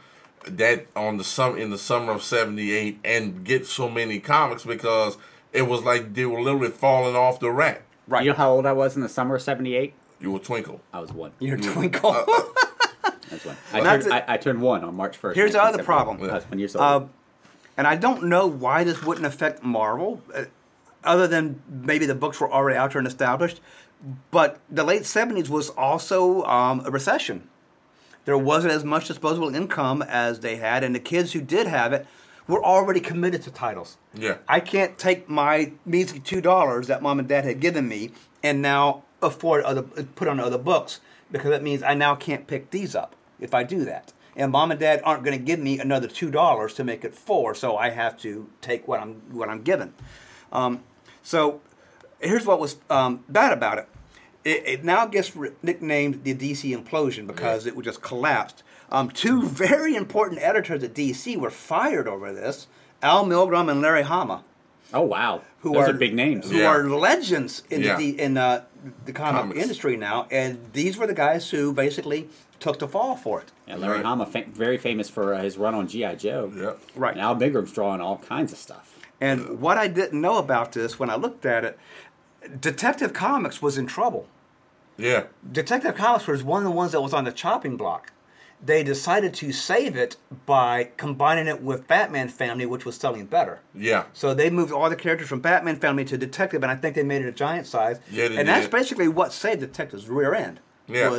[0.47, 5.17] that on the sum in the summer of 78 and get so many comics because
[5.53, 7.83] it was like they were literally falling off the rack.
[8.09, 8.25] right.
[8.25, 9.93] You know how old I was in the summer of '78?
[10.21, 10.81] You were twinkle.
[10.93, 11.33] I was one.
[11.39, 12.11] Your twinkle.
[12.11, 13.57] Uh, I was one.
[13.73, 15.35] I, turned, to- I, I turned one on March 1st.
[15.35, 15.85] Here's the other 1978.
[15.85, 16.31] problem.
[16.31, 16.85] I was one years old.
[16.85, 17.07] Uh,
[17.77, 20.45] and I don't know why this wouldn't affect Marvel, uh,
[21.05, 23.61] other than maybe the books were already out there and established.
[24.31, 27.49] But the late 70s was also um, a recession.
[28.25, 31.93] There wasn't as much disposable income as they had, and the kids who did have
[31.93, 32.07] it
[32.47, 33.97] were already committed to titles.
[34.15, 34.39] Yeah.
[34.49, 38.11] I can't take my measly two dollars that mom and dad had given me
[38.43, 41.01] and now afford other put on other books
[41.31, 44.13] because that means I now can't pick these up if I do that.
[44.35, 47.15] And mom and dad aren't going to give me another two dollars to make it
[47.15, 49.95] four, so I have to take what I'm what I'm given.
[50.53, 50.83] Um,
[51.23, 51.61] so
[52.21, 53.89] here's what was um, bad about it.
[54.45, 58.63] It, it now gets re- nicknamed the DC implosion because it just collapsed.
[58.91, 62.67] Um, two very important editors at DC were fired over this:
[63.03, 64.45] Al Milgrom and Larry Hama
[64.95, 66.51] oh wow, who those are, are, big names.
[66.51, 66.67] who Yeah.
[66.67, 67.97] are legends in Yeah.
[67.97, 68.65] the in uh,
[69.05, 69.61] the comic Comics.
[69.61, 72.29] industry now, and these were the guys who basically
[72.61, 73.51] took the fall for it.
[73.67, 74.05] And Larry Right.
[74.05, 76.53] Hama, fa- very famous for uh, his run on GI Joe.
[76.55, 76.81] Yep.
[76.95, 77.13] Right.
[77.13, 78.92] And Al Milgrom's drawing all kinds of stuff.
[79.23, 81.79] And what I didn't know about this when I looked at it,
[82.61, 84.27] Detective Comics was in trouble.
[84.99, 85.27] Yeah.
[85.53, 88.13] Detective Comics was one of the ones that was on the chopping block.
[88.61, 93.61] They decided to save it by combining it with Batman Family, which was selling better.
[93.77, 94.05] Yeah.
[94.13, 97.05] So they moved all the characters from Batman Family to Detective, and I think they
[97.05, 98.01] made it a giant size.
[98.11, 100.59] Yeah, they and that's basically what saved Detective's rear end.
[100.89, 101.11] Yeah,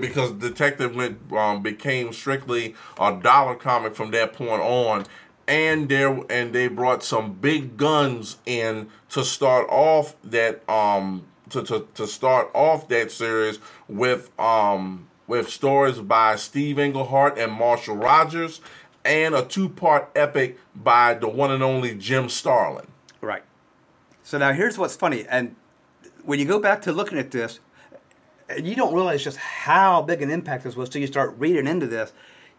[0.00, 5.04] because Detective went um, became strictly a dollar comic from that point on,
[5.46, 11.62] and there and they brought some big guns in to start off that um to,
[11.62, 17.96] to, to start off that series with um with stories by Steve Englehart and Marshall
[17.96, 18.60] Rogers,
[19.04, 22.88] and a two part epic by the one and only Jim Starlin.
[23.20, 23.44] Right.
[24.24, 25.54] So now here's what's funny, and
[26.24, 27.60] when you go back to looking at this,
[28.48, 31.66] and you don't realize just how big an impact this was till you start reading
[31.66, 32.12] into this.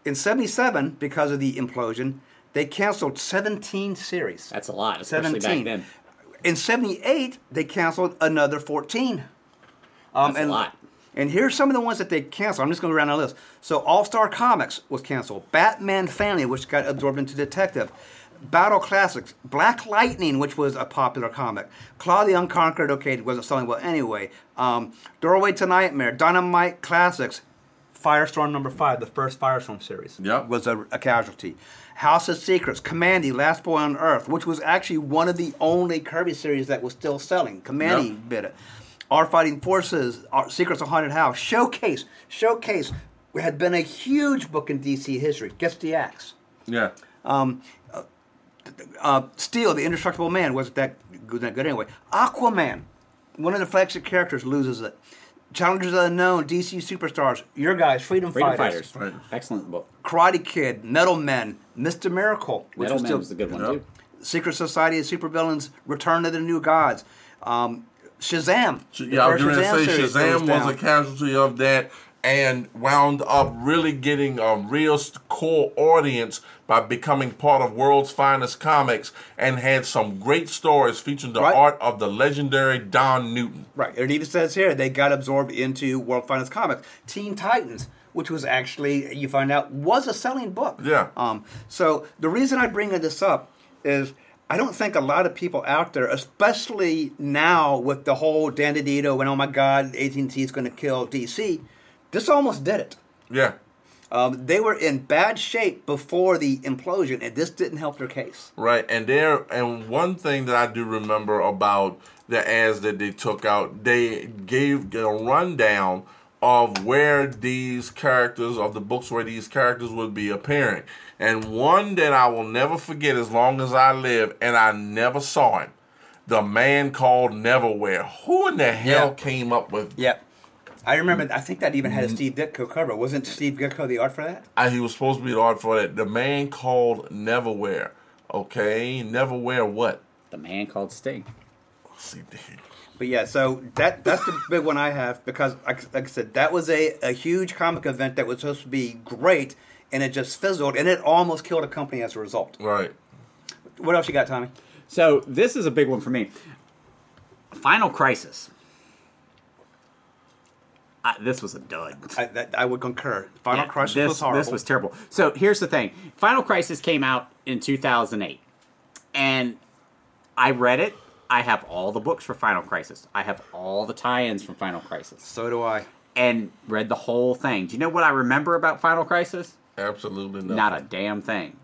[0.04, 2.20] In '77, because of the implosion,
[2.52, 4.48] they canceled 17 series.
[4.50, 5.64] That's a lot, especially back 17.
[5.64, 5.84] then.
[6.44, 9.24] In 78, they canceled another 14.
[10.14, 10.76] Um, That's a lot.
[11.14, 12.64] And here's some of the ones that they canceled.
[12.64, 13.36] I'm just going to go around the list.
[13.60, 15.50] So, All Star Comics was canceled.
[15.52, 17.92] Batman Family, which got absorbed into Detective.
[18.42, 19.34] Battle Classics.
[19.44, 21.68] Black Lightning, which was a popular comic.
[21.98, 24.30] Claw the Unconquered, okay, it wasn't selling well anyway.
[24.56, 26.12] Um, Doorway to Nightmare.
[26.12, 27.42] Dynamite Classics.
[28.02, 30.48] Firestorm number five, the first Firestorm series, Yep.
[30.48, 31.56] was a, a casualty.
[32.02, 36.00] House of Secrets, Kamandi, Last Boy on Earth, which was actually one of the only
[36.00, 37.62] Kirby series that was still selling.
[37.62, 38.16] Kamandi Yep.
[38.28, 38.54] bit it.
[39.08, 42.92] Our Fighting Forces, Our Secrets of Haunted House, Showcase, Showcase
[43.38, 45.52] had been a huge book in DC history.
[45.58, 46.34] Gets the axe.
[46.66, 46.90] Yeah.
[47.24, 47.62] Um,
[49.00, 50.94] Uh, Steel, the Indestructible Man, wasn't that
[51.26, 51.86] good, that good anyway.
[52.12, 52.82] Aquaman,
[53.36, 54.96] one of the flagship characters, loses it.
[55.52, 59.12] Challengers of the Unknown, DC Superstars, your guys, Freedom, Freedom Fighters, Fighters.
[59.14, 59.22] Right.
[59.32, 59.88] Excellent book.
[60.02, 62.10] Karate Kid, Metal Men, Mr.
[62.10, 63.70] Miracle, which Metal was Man still was a good one Yep.
[63.72, 63.84] too.
[64.20, 67.04] Secret Society of Supervillains, Return of the New Gods,
[67.42, 67.86] um,
[68.20, 68.80] Shazam.
[68.96, 70.68] the Yeah, I was going to say Shazam was down.
[70.68, 71.90] a casualty of that
[72.24, 74.96] and wound up really getting a real
[75.28, 76.40] core audience
[76.72, 81.54] by becoming part of World's Finest Comics and had some great stories featuring the Right.
[81.54, 83.66] art of the legendary Don Newton.
[83.76, 83.92] Right.
[83.94, 86.80] It even says here they got absorbed into World's Finest Comics.
[87.06, 90.80] Teen Titans, which was actually, you find out, was a selling book.
[90.82, 91.08] Yeah.
[91.14, 93.50] Um, so the reason I bring this up
[93.84, 94.14] is
[94.48, 98.76] I don't think a lot of people out there, especially now with the whole Dan
[98.76, 101.60] DiDio and oh my God, AT&T is going to kill DC,
[102.12, 102.96] this almost did it.
[103.30, 103.52] Yeah.
[104.12, 108.52] Um, they were in bad shape before the implosion, and this didn't help their case.
[108.56, 111.98] Right, and there and one thing that I do remember about
[112.28, 116.02] the ads that they took out, they gave a rundown
[116.42, 120.82] of where these characters of the books where these characters would be appearing.
[121.18, 125.20] And one that I will never forget as long as I live, and I never
[125.20, 125.70] saw him.
[126.26, 128.08] The man called Neverwhere.
[128.26, 129.14] Who in the hell Yeah.
[129.14, 130.22] came up with Yep.
[130.84, 131.28] I remember.
[131.32, 132.94] I think that even had a Steve Ditko cover.
[132.96, 134.44] Wasn't Steve Ditko the art for that?
[134.56, 135.96] Uh, he was supposed to be the art for that.
[135.96, 137.90] The man called Neverwhere.
[138.32, 140.02] Okay, Neverwhere what?
[140.30, 141.24] The man called Sting.
[141.98, 142.22] See,
[142.98, 146.34] But yeah, so that that's the big one I have because, like, like I said,
[146.34, 149.54] that was a, a huge comic event that was supposed to be great,
[149.92, 152.56] and it just fizzled, and it almost killed a company as a result.
[152.58, 152.92] Right.
[153.78, 154.48] What else you got, Tommy?
[154.88, 156.30] So this is a big one for me.
[157.52, 158.50] Final Crisis.
[161.04, 161.96] I, this was a dud.
[162.16, 163.28] I, that, I would concur.
[163.42, 164.38] Final Yeah, Crisis this, was horrible.
[164.40, 164.94] This was terrible.
[165.10, 168.38] So here's the thing: Final Crisis came out in 2008,
[169.14, 169.56] and
[170.36, 170.94] I read it.
[171.28, 173.06] I have all the books for Final Crisis.
[173.14, 175.86] I have all the tie-ins from Final Crisis, so do I.
[176.14, 177.66] and read the whole thing.
[177.66, 179.54] Do you know what I remember about Final Crisis?
[179.78, 180.56] Absolutely nothing.
[180.56, 181.56] Not a damn thing.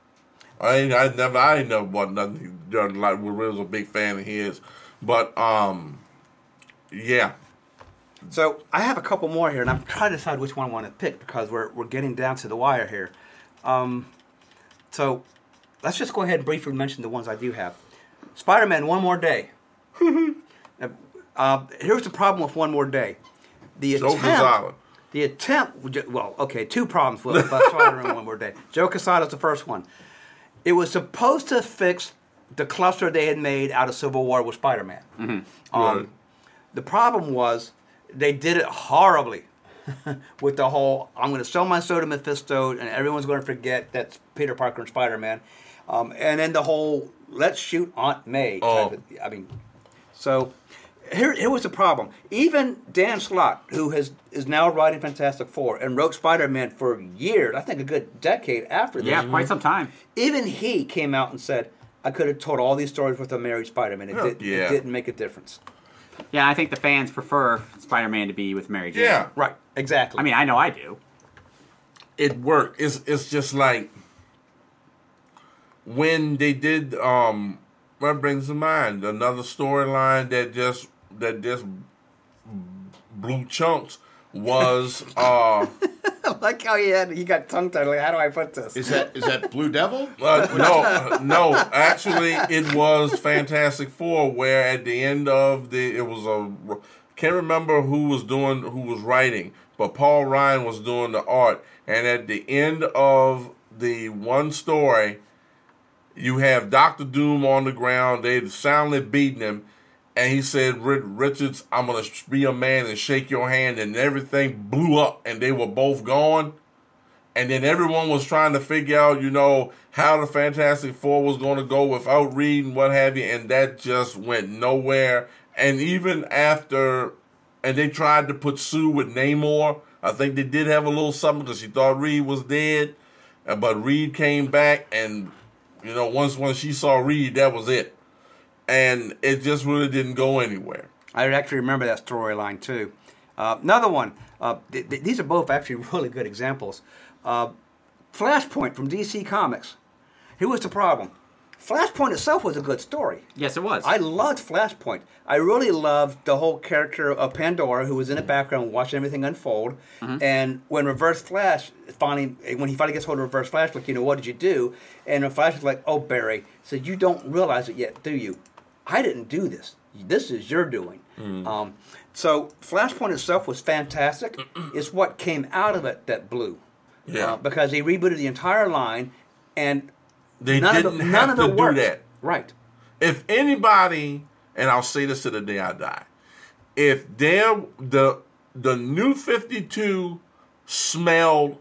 [0.60, 4.18] I ain't, I never, I ain't never bought nothing like we was a big fan
[4.20, 4.60] of his,
[5.02, 5.98] but um,
[6.92, 7.32] yeah,
[8.30, 10.72] So I have a couple more here, and I'm trying to decide which one I
[10.72, 13.10] want to pick because we're we're getting down to the wire here.
[13.64, 14.06] Um,
[14.90, 15.24] so
[15.82, 17.74] let's just go ahead and briefly mention the ones I do have.
[18.34, 19.50] Spider-Man: One More Day.
[21.36, 23.16] uh, here's the problem with One More Day.
[23.80, 24.74] The Joe attempt, Quesada.
[25.12, 26.08] the attempt.
[26.08, 28.54] Well, okay, two problems with uh, Spider-Man: One More Day.
[28.72, 29.84] Joe Quesada's the first one.
[30.64, 32.12] It was supposed to fix
[32.56, 35.02] the cluster they had made out of Civil War with Spider-Man.
[35.18, 36.08] Um, Right.
[36.72, 37.72] the problem was
[38.12, 39.42] they did it horribly
[40.40, 43.92] with the whole I'm going to sell my soda Mephisto and everyone's going to forget
[43.92, 45.40] that's Peter Parker and Spider Man.
[45.88, 48.58] Um, and then the whole let's shoot Aunt May.
[48.62, 48.86] Oh.
[48.90, 49.48] of- I mean,
[50.14, 50.52] so
[51.12, 52.08] here, here was the problem.
[52.30, 56.98] Even Dan Slott, who has is now writing Fantastic Four and wrote Spider Man for
[57.00, 59.92] years, I think a good decade after this, Yeah, quite some time.
[60.16, 61.70] even he came out and said,
[62.02, 64.08] I could have told all these stories with a married Spider Man.
[64.08, 64.66] It, did, Yeah.
[64.66, 65.60] it didn't make a difference.
[66.32, 69.04] Yeah, I think the fans prefer Spider-Man to be with Mary Jane.
[69.04, 70.18] yeah, Right, exactly.
[70.18, 70.96] I mean, I know I do.
[72.18, 72.80] it worked.
[72.80, 73.90] It's it's just like
[75.84, 77.58] when they did um
[77.98, 80.88] what brings to mind another storyline that just
[81.18, 81.64] that just
[83.14, 83.98] blew chunks
[84.32, 85.66] was uh,
[86.26, 87.86] I like how he had he got tongue tied.
[87.86, 88.76] Like, how do I put this?
[88.76, 90.08] Is that is that Blue Devil?
[90.22, 96.06] uh no no actually it was Fantastic Four where at the end of the it
[96.06, 96.52] was a
[97.16, 101.64] can't remember who was doing who was writing but Paul Ryan was doing the art
[101.86, 105.18] and at the end of the one story
[106.16, 108.24] you have Doctor Doom on the ground.
[108.24, 109.64] They soundly beating him,
[110.16, 114.66] and he said, "Richards, I'm gonna be a man and shake your hand." And everything
[114.68, 116.54] blew up, and they were both gone.
[117.36, 121.36] And then everyone was trying to figure out, you know, how the Fantastic Four was
[121.36, 125.28] going to go without Reed and what have you, and that just went nowhere.
[125.56, 127.12] And even after,
[127.64, 129.80] and they tried to put Sue with Namor.
[130.02, 132.94] I think they did have a little something because she thought Reed was dead,
[133.46, 135.32] but Reed came back, and
[135.82, 137.93] you know, once once she saw Reed, that was it,
[138.68, 140.88] and it just really didn't go anywhere.
[141.14, 142.92] I actually remember that storyline too.
[143.36, 144.12] Uh, another one.
[144.40, 146.82] Uh, th- th- these are both actually really good examples.
[147.24, 147.48] Uh,
[148.12, 149.76] Flashpoint from DC Comics.
[150.38, 151.10] Here was the problem.
[151.60, 153.22] Flashpoint itself was a good story.
[153.36, 153.82] Yes, it was.
[153.86, 155.00] I loved Flashpoint.
[155.26, 159.24] I really loved the whole character of Pandora, who was in the background watching everything
[159.24, 159.76] unfold.
[160.02, 163.94] And when Reverse Flash finally, when he finally gets hold of Reverse Flash, like, you
[163.94, 164.74] know, what did you do?
[165.06, 168.38] And the Flash is like, oh, Barry, so you don't realize it yet, do you?
[168.86, 169.76] I didn't do this.
[169.94, 171.00] This is your doing.
[171.18, 171.74] Um,
[172.12, 174.38] so Flashpoint itself was fantastic.
[174.74, 176.58] it's what came out of it that blew.
[177.06, 177.34] Yeah.
[177.34, 179.12] Uh, because they rebooted the entire line,
[179.56, 179.90] and
[180.40, 182.02] They none didn't of the, have none of to it do that.
[182.22, 182.52] Right.
[183.00, 184.24] if anybody,
[184.56, 186.04] and I'll say this to the day I die,
[186.76, 188.22] if there the
[188.54, 190.20] the new Fifty Two
[190.66, 191.58] smelled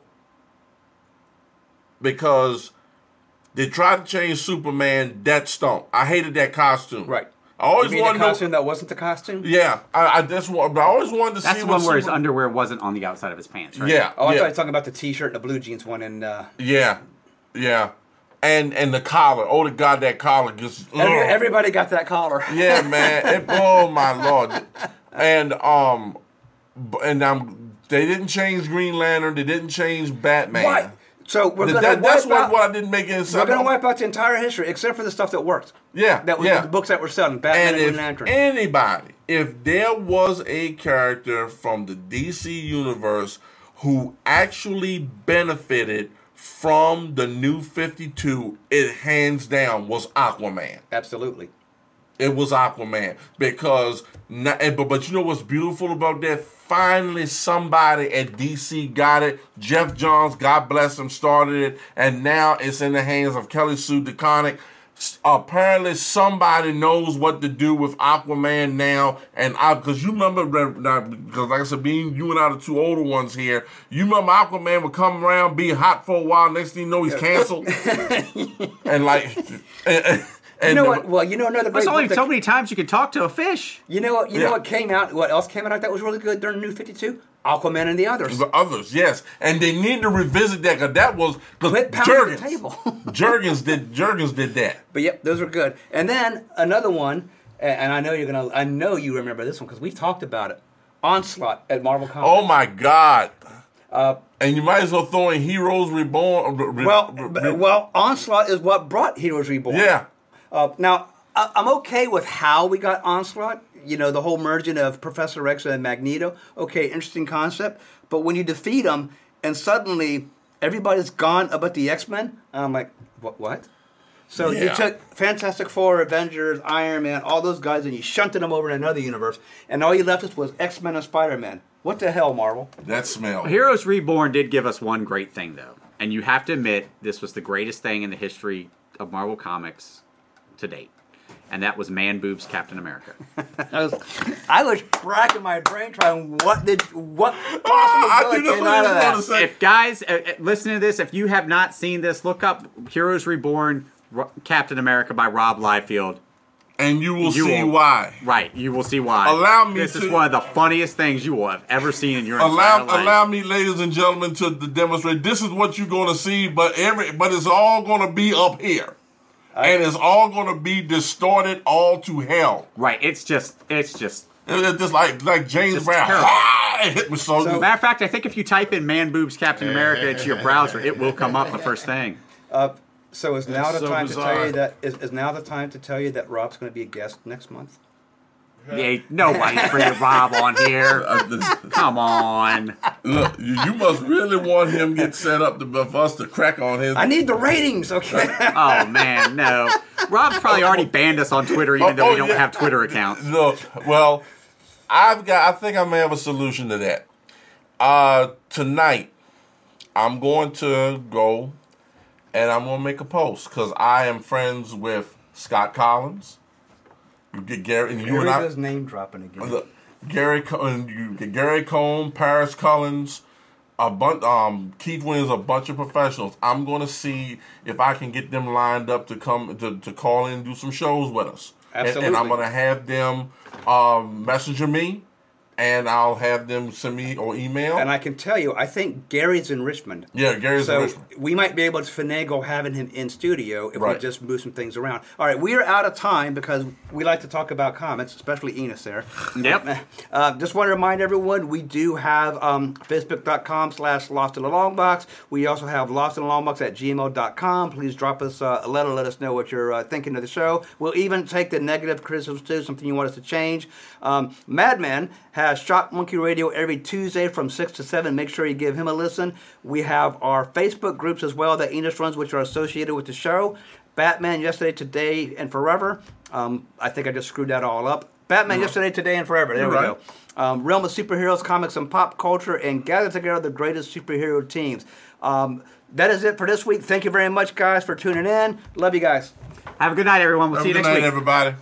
[2.01, 2.71] because
[3.55, 5.85] they tried to change Superman, that stunk.
[5.93, 7.05] I hated that costume.
[7.07, 7.27] Right.
[7.59, 8.57] I always you mean wanted the costume know.
[8.59, 9.43] that wasn't the costume?
[9.45, 10.73] Yeah, I, I that's what.
[10.73, 12.93] But I always wanted to That's see the what one where his underwear wasn't on
[12.93, 13.89] the outside of his pants, right?
[13.89, 15.85] Yeah, Oh, I yeah, thought you were talking about the T-shirt and the blue jeans
[15.85, 16.97] one, and uh, yeah,
[17.55, 17.91] yeah,
[18.41, 19.45] and and the collar.
[19.47, 20.87] Oh, the god, that collar just.
[20.93, 21.25] every, ugh.
[21.29, 22.43] everybody got that collar.
[22.53, 23.23] Yeah, man.
[23.43, 24.51] It, oh my lord.
[25.13, 26.17] And um,
[26.91, 29.35] b- and um, they didn't change Green Lantern.
[29.35, 30.65] They didn't change Batman.
[30.65, 30.89] Right.
[31.25, 33.33] So we're That- gonna that- that's wipe what, out, what I didn't make any sense.
[33.35, 35.73] we're gonna wipe out the entire history except for the stuff that worked.
[35.93, 36.61] Yeah, That was yeah.
[36.61, 37.39] the books that were selling.
[37.39, 38.27] Batman And and, if Lantern.
[38.27, 43.39] anybody, if there was a character from the DC universe
[43.77, 50.79] who actually benefited from the new 52, it hands down was Aquaman.
[50.91, 51.49] Absolutely.
[52.19, 56.43] It was Aquaman because, not, but but you know what's beautiful about that?
[56.67, 59.37] Finally, somebody at DC got it.
[59.59, 63.75] Geoff Johns, God bless him, started it, and now it's in the hands of Kelly
[63.75, 64.57] Sue DeConnick.
[65.25, 71.49] Apparently, somebody knows what to do with Aquaman now, and I because you remember because
[71.49, 74.83] like I said, being you and I the two older ones here, you remember Aquaman
[74.83, 77.67] would come around, be hot for a while, next thing you know he's canceled,
[78.85, 79.35] and like,
[79.85, 80.25] and, and
[80.69, 81.07] You know the- what?
[81.07, 83.11] Well, you know another great There's only book that- so many times you can talk
[83.13, 83.81] to a fish.
[83.87, 84.31] You know what?
[84.31, 84.45] You Yeah.
[84.47, 85.13] know what came out?
[85.13, 87.19] What else came out that was really good during New Fifty Two?
[87.45, 88.37] Aquaman and the others.
[88.37, 92.37] The others, yes, and they need to revisit that because that was because pounding the
[92.37, 92.39] Jurgens.
[92.39, 92.71] table.
[93.07, 94.77] Jurgens did Jurgens did that.
[94.93, 95.75] But yep, those were good.
[95.91, 99.67] And then another one, and I know you're gonna, I know you remember this one
[99.67, 100.61] because we've talked about it.
[101.03, 102.29] Onslaught at Marvel Comics.
[102.31, 103.31] Oh my God!
[103.91, 106.45] Uh, And you might as well throw in Heroes Reborn.
[106.59, 109.75] uh, re- Well, re- well, Onslaught is what brought Heroes Reborn.
[109.75, 110.05] yeah.
[110.53, 113.63] Uh, now, I- I'm okay with how we got Onslaught.
[113.85, 116.35] You know, the whole merging of Professor X and Magneto.
[116.57, 117.81] Okay, interesting concept.
[118.09, 119.09] But when you defeat them
[119.43, 120.27] and suddenly
[120.61, 123.39] everybody's gone about the X Men, I'm like, what?
[123.41, 123.67] What?
[124.29, 128.53] So you took Fantastic Four, Avengers, Iron Man, all those guys, and you shunted them
[128.53, 129.37] over in another universe,
[129.67, 131.61] and all you left us was X Men and Spider Man.
[131.81, 132.69] What the hell, Marvel?
[132.87, 133.43] That smell.
[133.43, 137.21] Heroes Reborn did give us one great thing, though, and you have to admit this
[137.21, 140.02] was the greatest thing in the history of Marvel Comics
[140.63, 140.89] to date,
[141.51, 143.13] and that was Man Boobs Captain America.
[143.71, 143.93] I was,
[144.49, 148.91] I was racking my brain trying what did what possible I knew came out of
[148.91, 149.23] that.
[149.23, 149.43] say.
[149.43, 152.65] if guys uh, uh, listen to this, if you have not seen this, look up
[152.89, 156.17] Heroes Reborn Ro- Captain America by Rob Liefeld.
[156.79, 158.15] And you will You see will- why.
[158.23, 159.29] Right, you will see why.
[159.29, 162.25] Allow me This is one of the funniest things you will have ever seen in
[162.25, 163.01] your Allow, entire life.
[163.03, 165.21] allow me, ladies and gentlemen, to, to demonstrate.
[165.21, 168.33] This is what you're going to see, but every, but it's all going to be
[168.33, 168.95] up here,
[169.55, 172.67] and it's all going to be distorted all to hell.
[172.77, 174.27] right, it's just, it's just.
[174.45, 176.09] It's just like like James Brown.
[176.11, 177.45] Ah, it hit me so.
[177.45, 180.25] So- Matter of fact, I think if you type in "man boobs Captain America" into
[180.25, 182.17] your browser, it will come up the first thing.
[183.13, 185.41] So is now That's the so time to tell you that is, is now the
[185.41, 187.77] time to tell you that Rob's going to be a guest next month?
[188.71, 191.03] Yeah, nobody's bringing Rob on here.
[191.13, 192.77] Uh, Come on.
[193.03, 196.59] Look, you, you must really want him get set up to, for us to crack
[196.59, 196.95] on his.
[196.95, 198.25] I need the ratings, okay?
[198.55, 199.69] Oh man, no.
[200.09, 202.37] Rob's probably already banned us on Twitter, even though Oh, we don't yeah.
[202.37, 203.25] have Twitter accounts.
[203.25, 204.23] Look, well,
[204.89, 205.53] I've got.
[205.53, 207.05] I think I may have a solution to that.
[207.79, 209.11] Uh, tonight,
[209.95, 211.51] I'm going to go
[212.33, 216.37] and I'm going to make a post because I am friends with Scott Collins.
[217.33, 218.41] You get Gary and you Here and he I.
[218.41, 219.49] goes name dropping again.
[219.49, 219.67] Look,
[220.07, 223.21] Gary, Co- and you get Gary Cohn, Paris Collins,
[223.79, 226.37] a bunch, um, Keith Williams, a bunch of professionals.
[226.43, 229.93] I'm going to see if I can get them lined up to come to, to
[229.93, 231.53] call in and do some shows with us.
[231.73, 233.31] And- And, I'm going to have them
[233.65, 235.03] um, messenger me,
[235.57, 237.77] and I'll have them send me or email.
[237.77, 240.07] and I can tell you, I think Gary's in Richmond.
[240.13, 241.05] yeah, Gary's So in Richmond.
[241.17, 244.51] we might be able to finagle having him in studio if we just move some
[244.51, 245.03] things around.
[245.19, 248.57] All right, we are out of time because we like to talk about comments, especially
[248.59, 249.05] Enos there.
[249.39, 249.77] Yep.
[250.11, 254.49] Uh, just want to remind everyone, we do have um, facebook.com slash lost in the
[254.49, 255.07] long box.
[255.31, 257.71] We also have lost in the long box at gmail.com.
[257.71, 260.27] Please drop us uh, a letter, let us know what you're uh, thinking of the
[260.27, 260.63] show.
[260.79, 263.67] We'll even take the negative criticisms too, something you want us to change.
[264.01, 268.15] Um, Madman has Shot Monkey Radio every Tuesday from 6 to 7.
[268.15, 269.33] Make sure you give him a listen.
[269.63, 273.13] We have our Facebook groups as well that Enos runs, which are associated with the
[273.13, 273.57] show.
[273.95, 276.01] Batman yesterday, today, and forever.
[276.31, 278.09] Um, I think I just screwed that all up.
[278.27, 279.53] Batman yesterday, today, and forever.
[279.53, 279.97] There You're we right.
[280.35, 280.41] go.
[280.41, 284.85] Um, Realm of Superheroes, Comics, and Pop Culture, and gather together the greatest superhero teams.
[285.21, 285.61] Um,
[285.93, 286.81] that is it for this week.
[286.81, 288.57] Thank you very much, guys, for tuning in.
[288.75, 289.33] Love you guys.
[289.79, 290.49] Have a good night, everyone.
[290.49, 291.05] We'll Have see a you good next night, week.
[291.05, 291.55] everybody.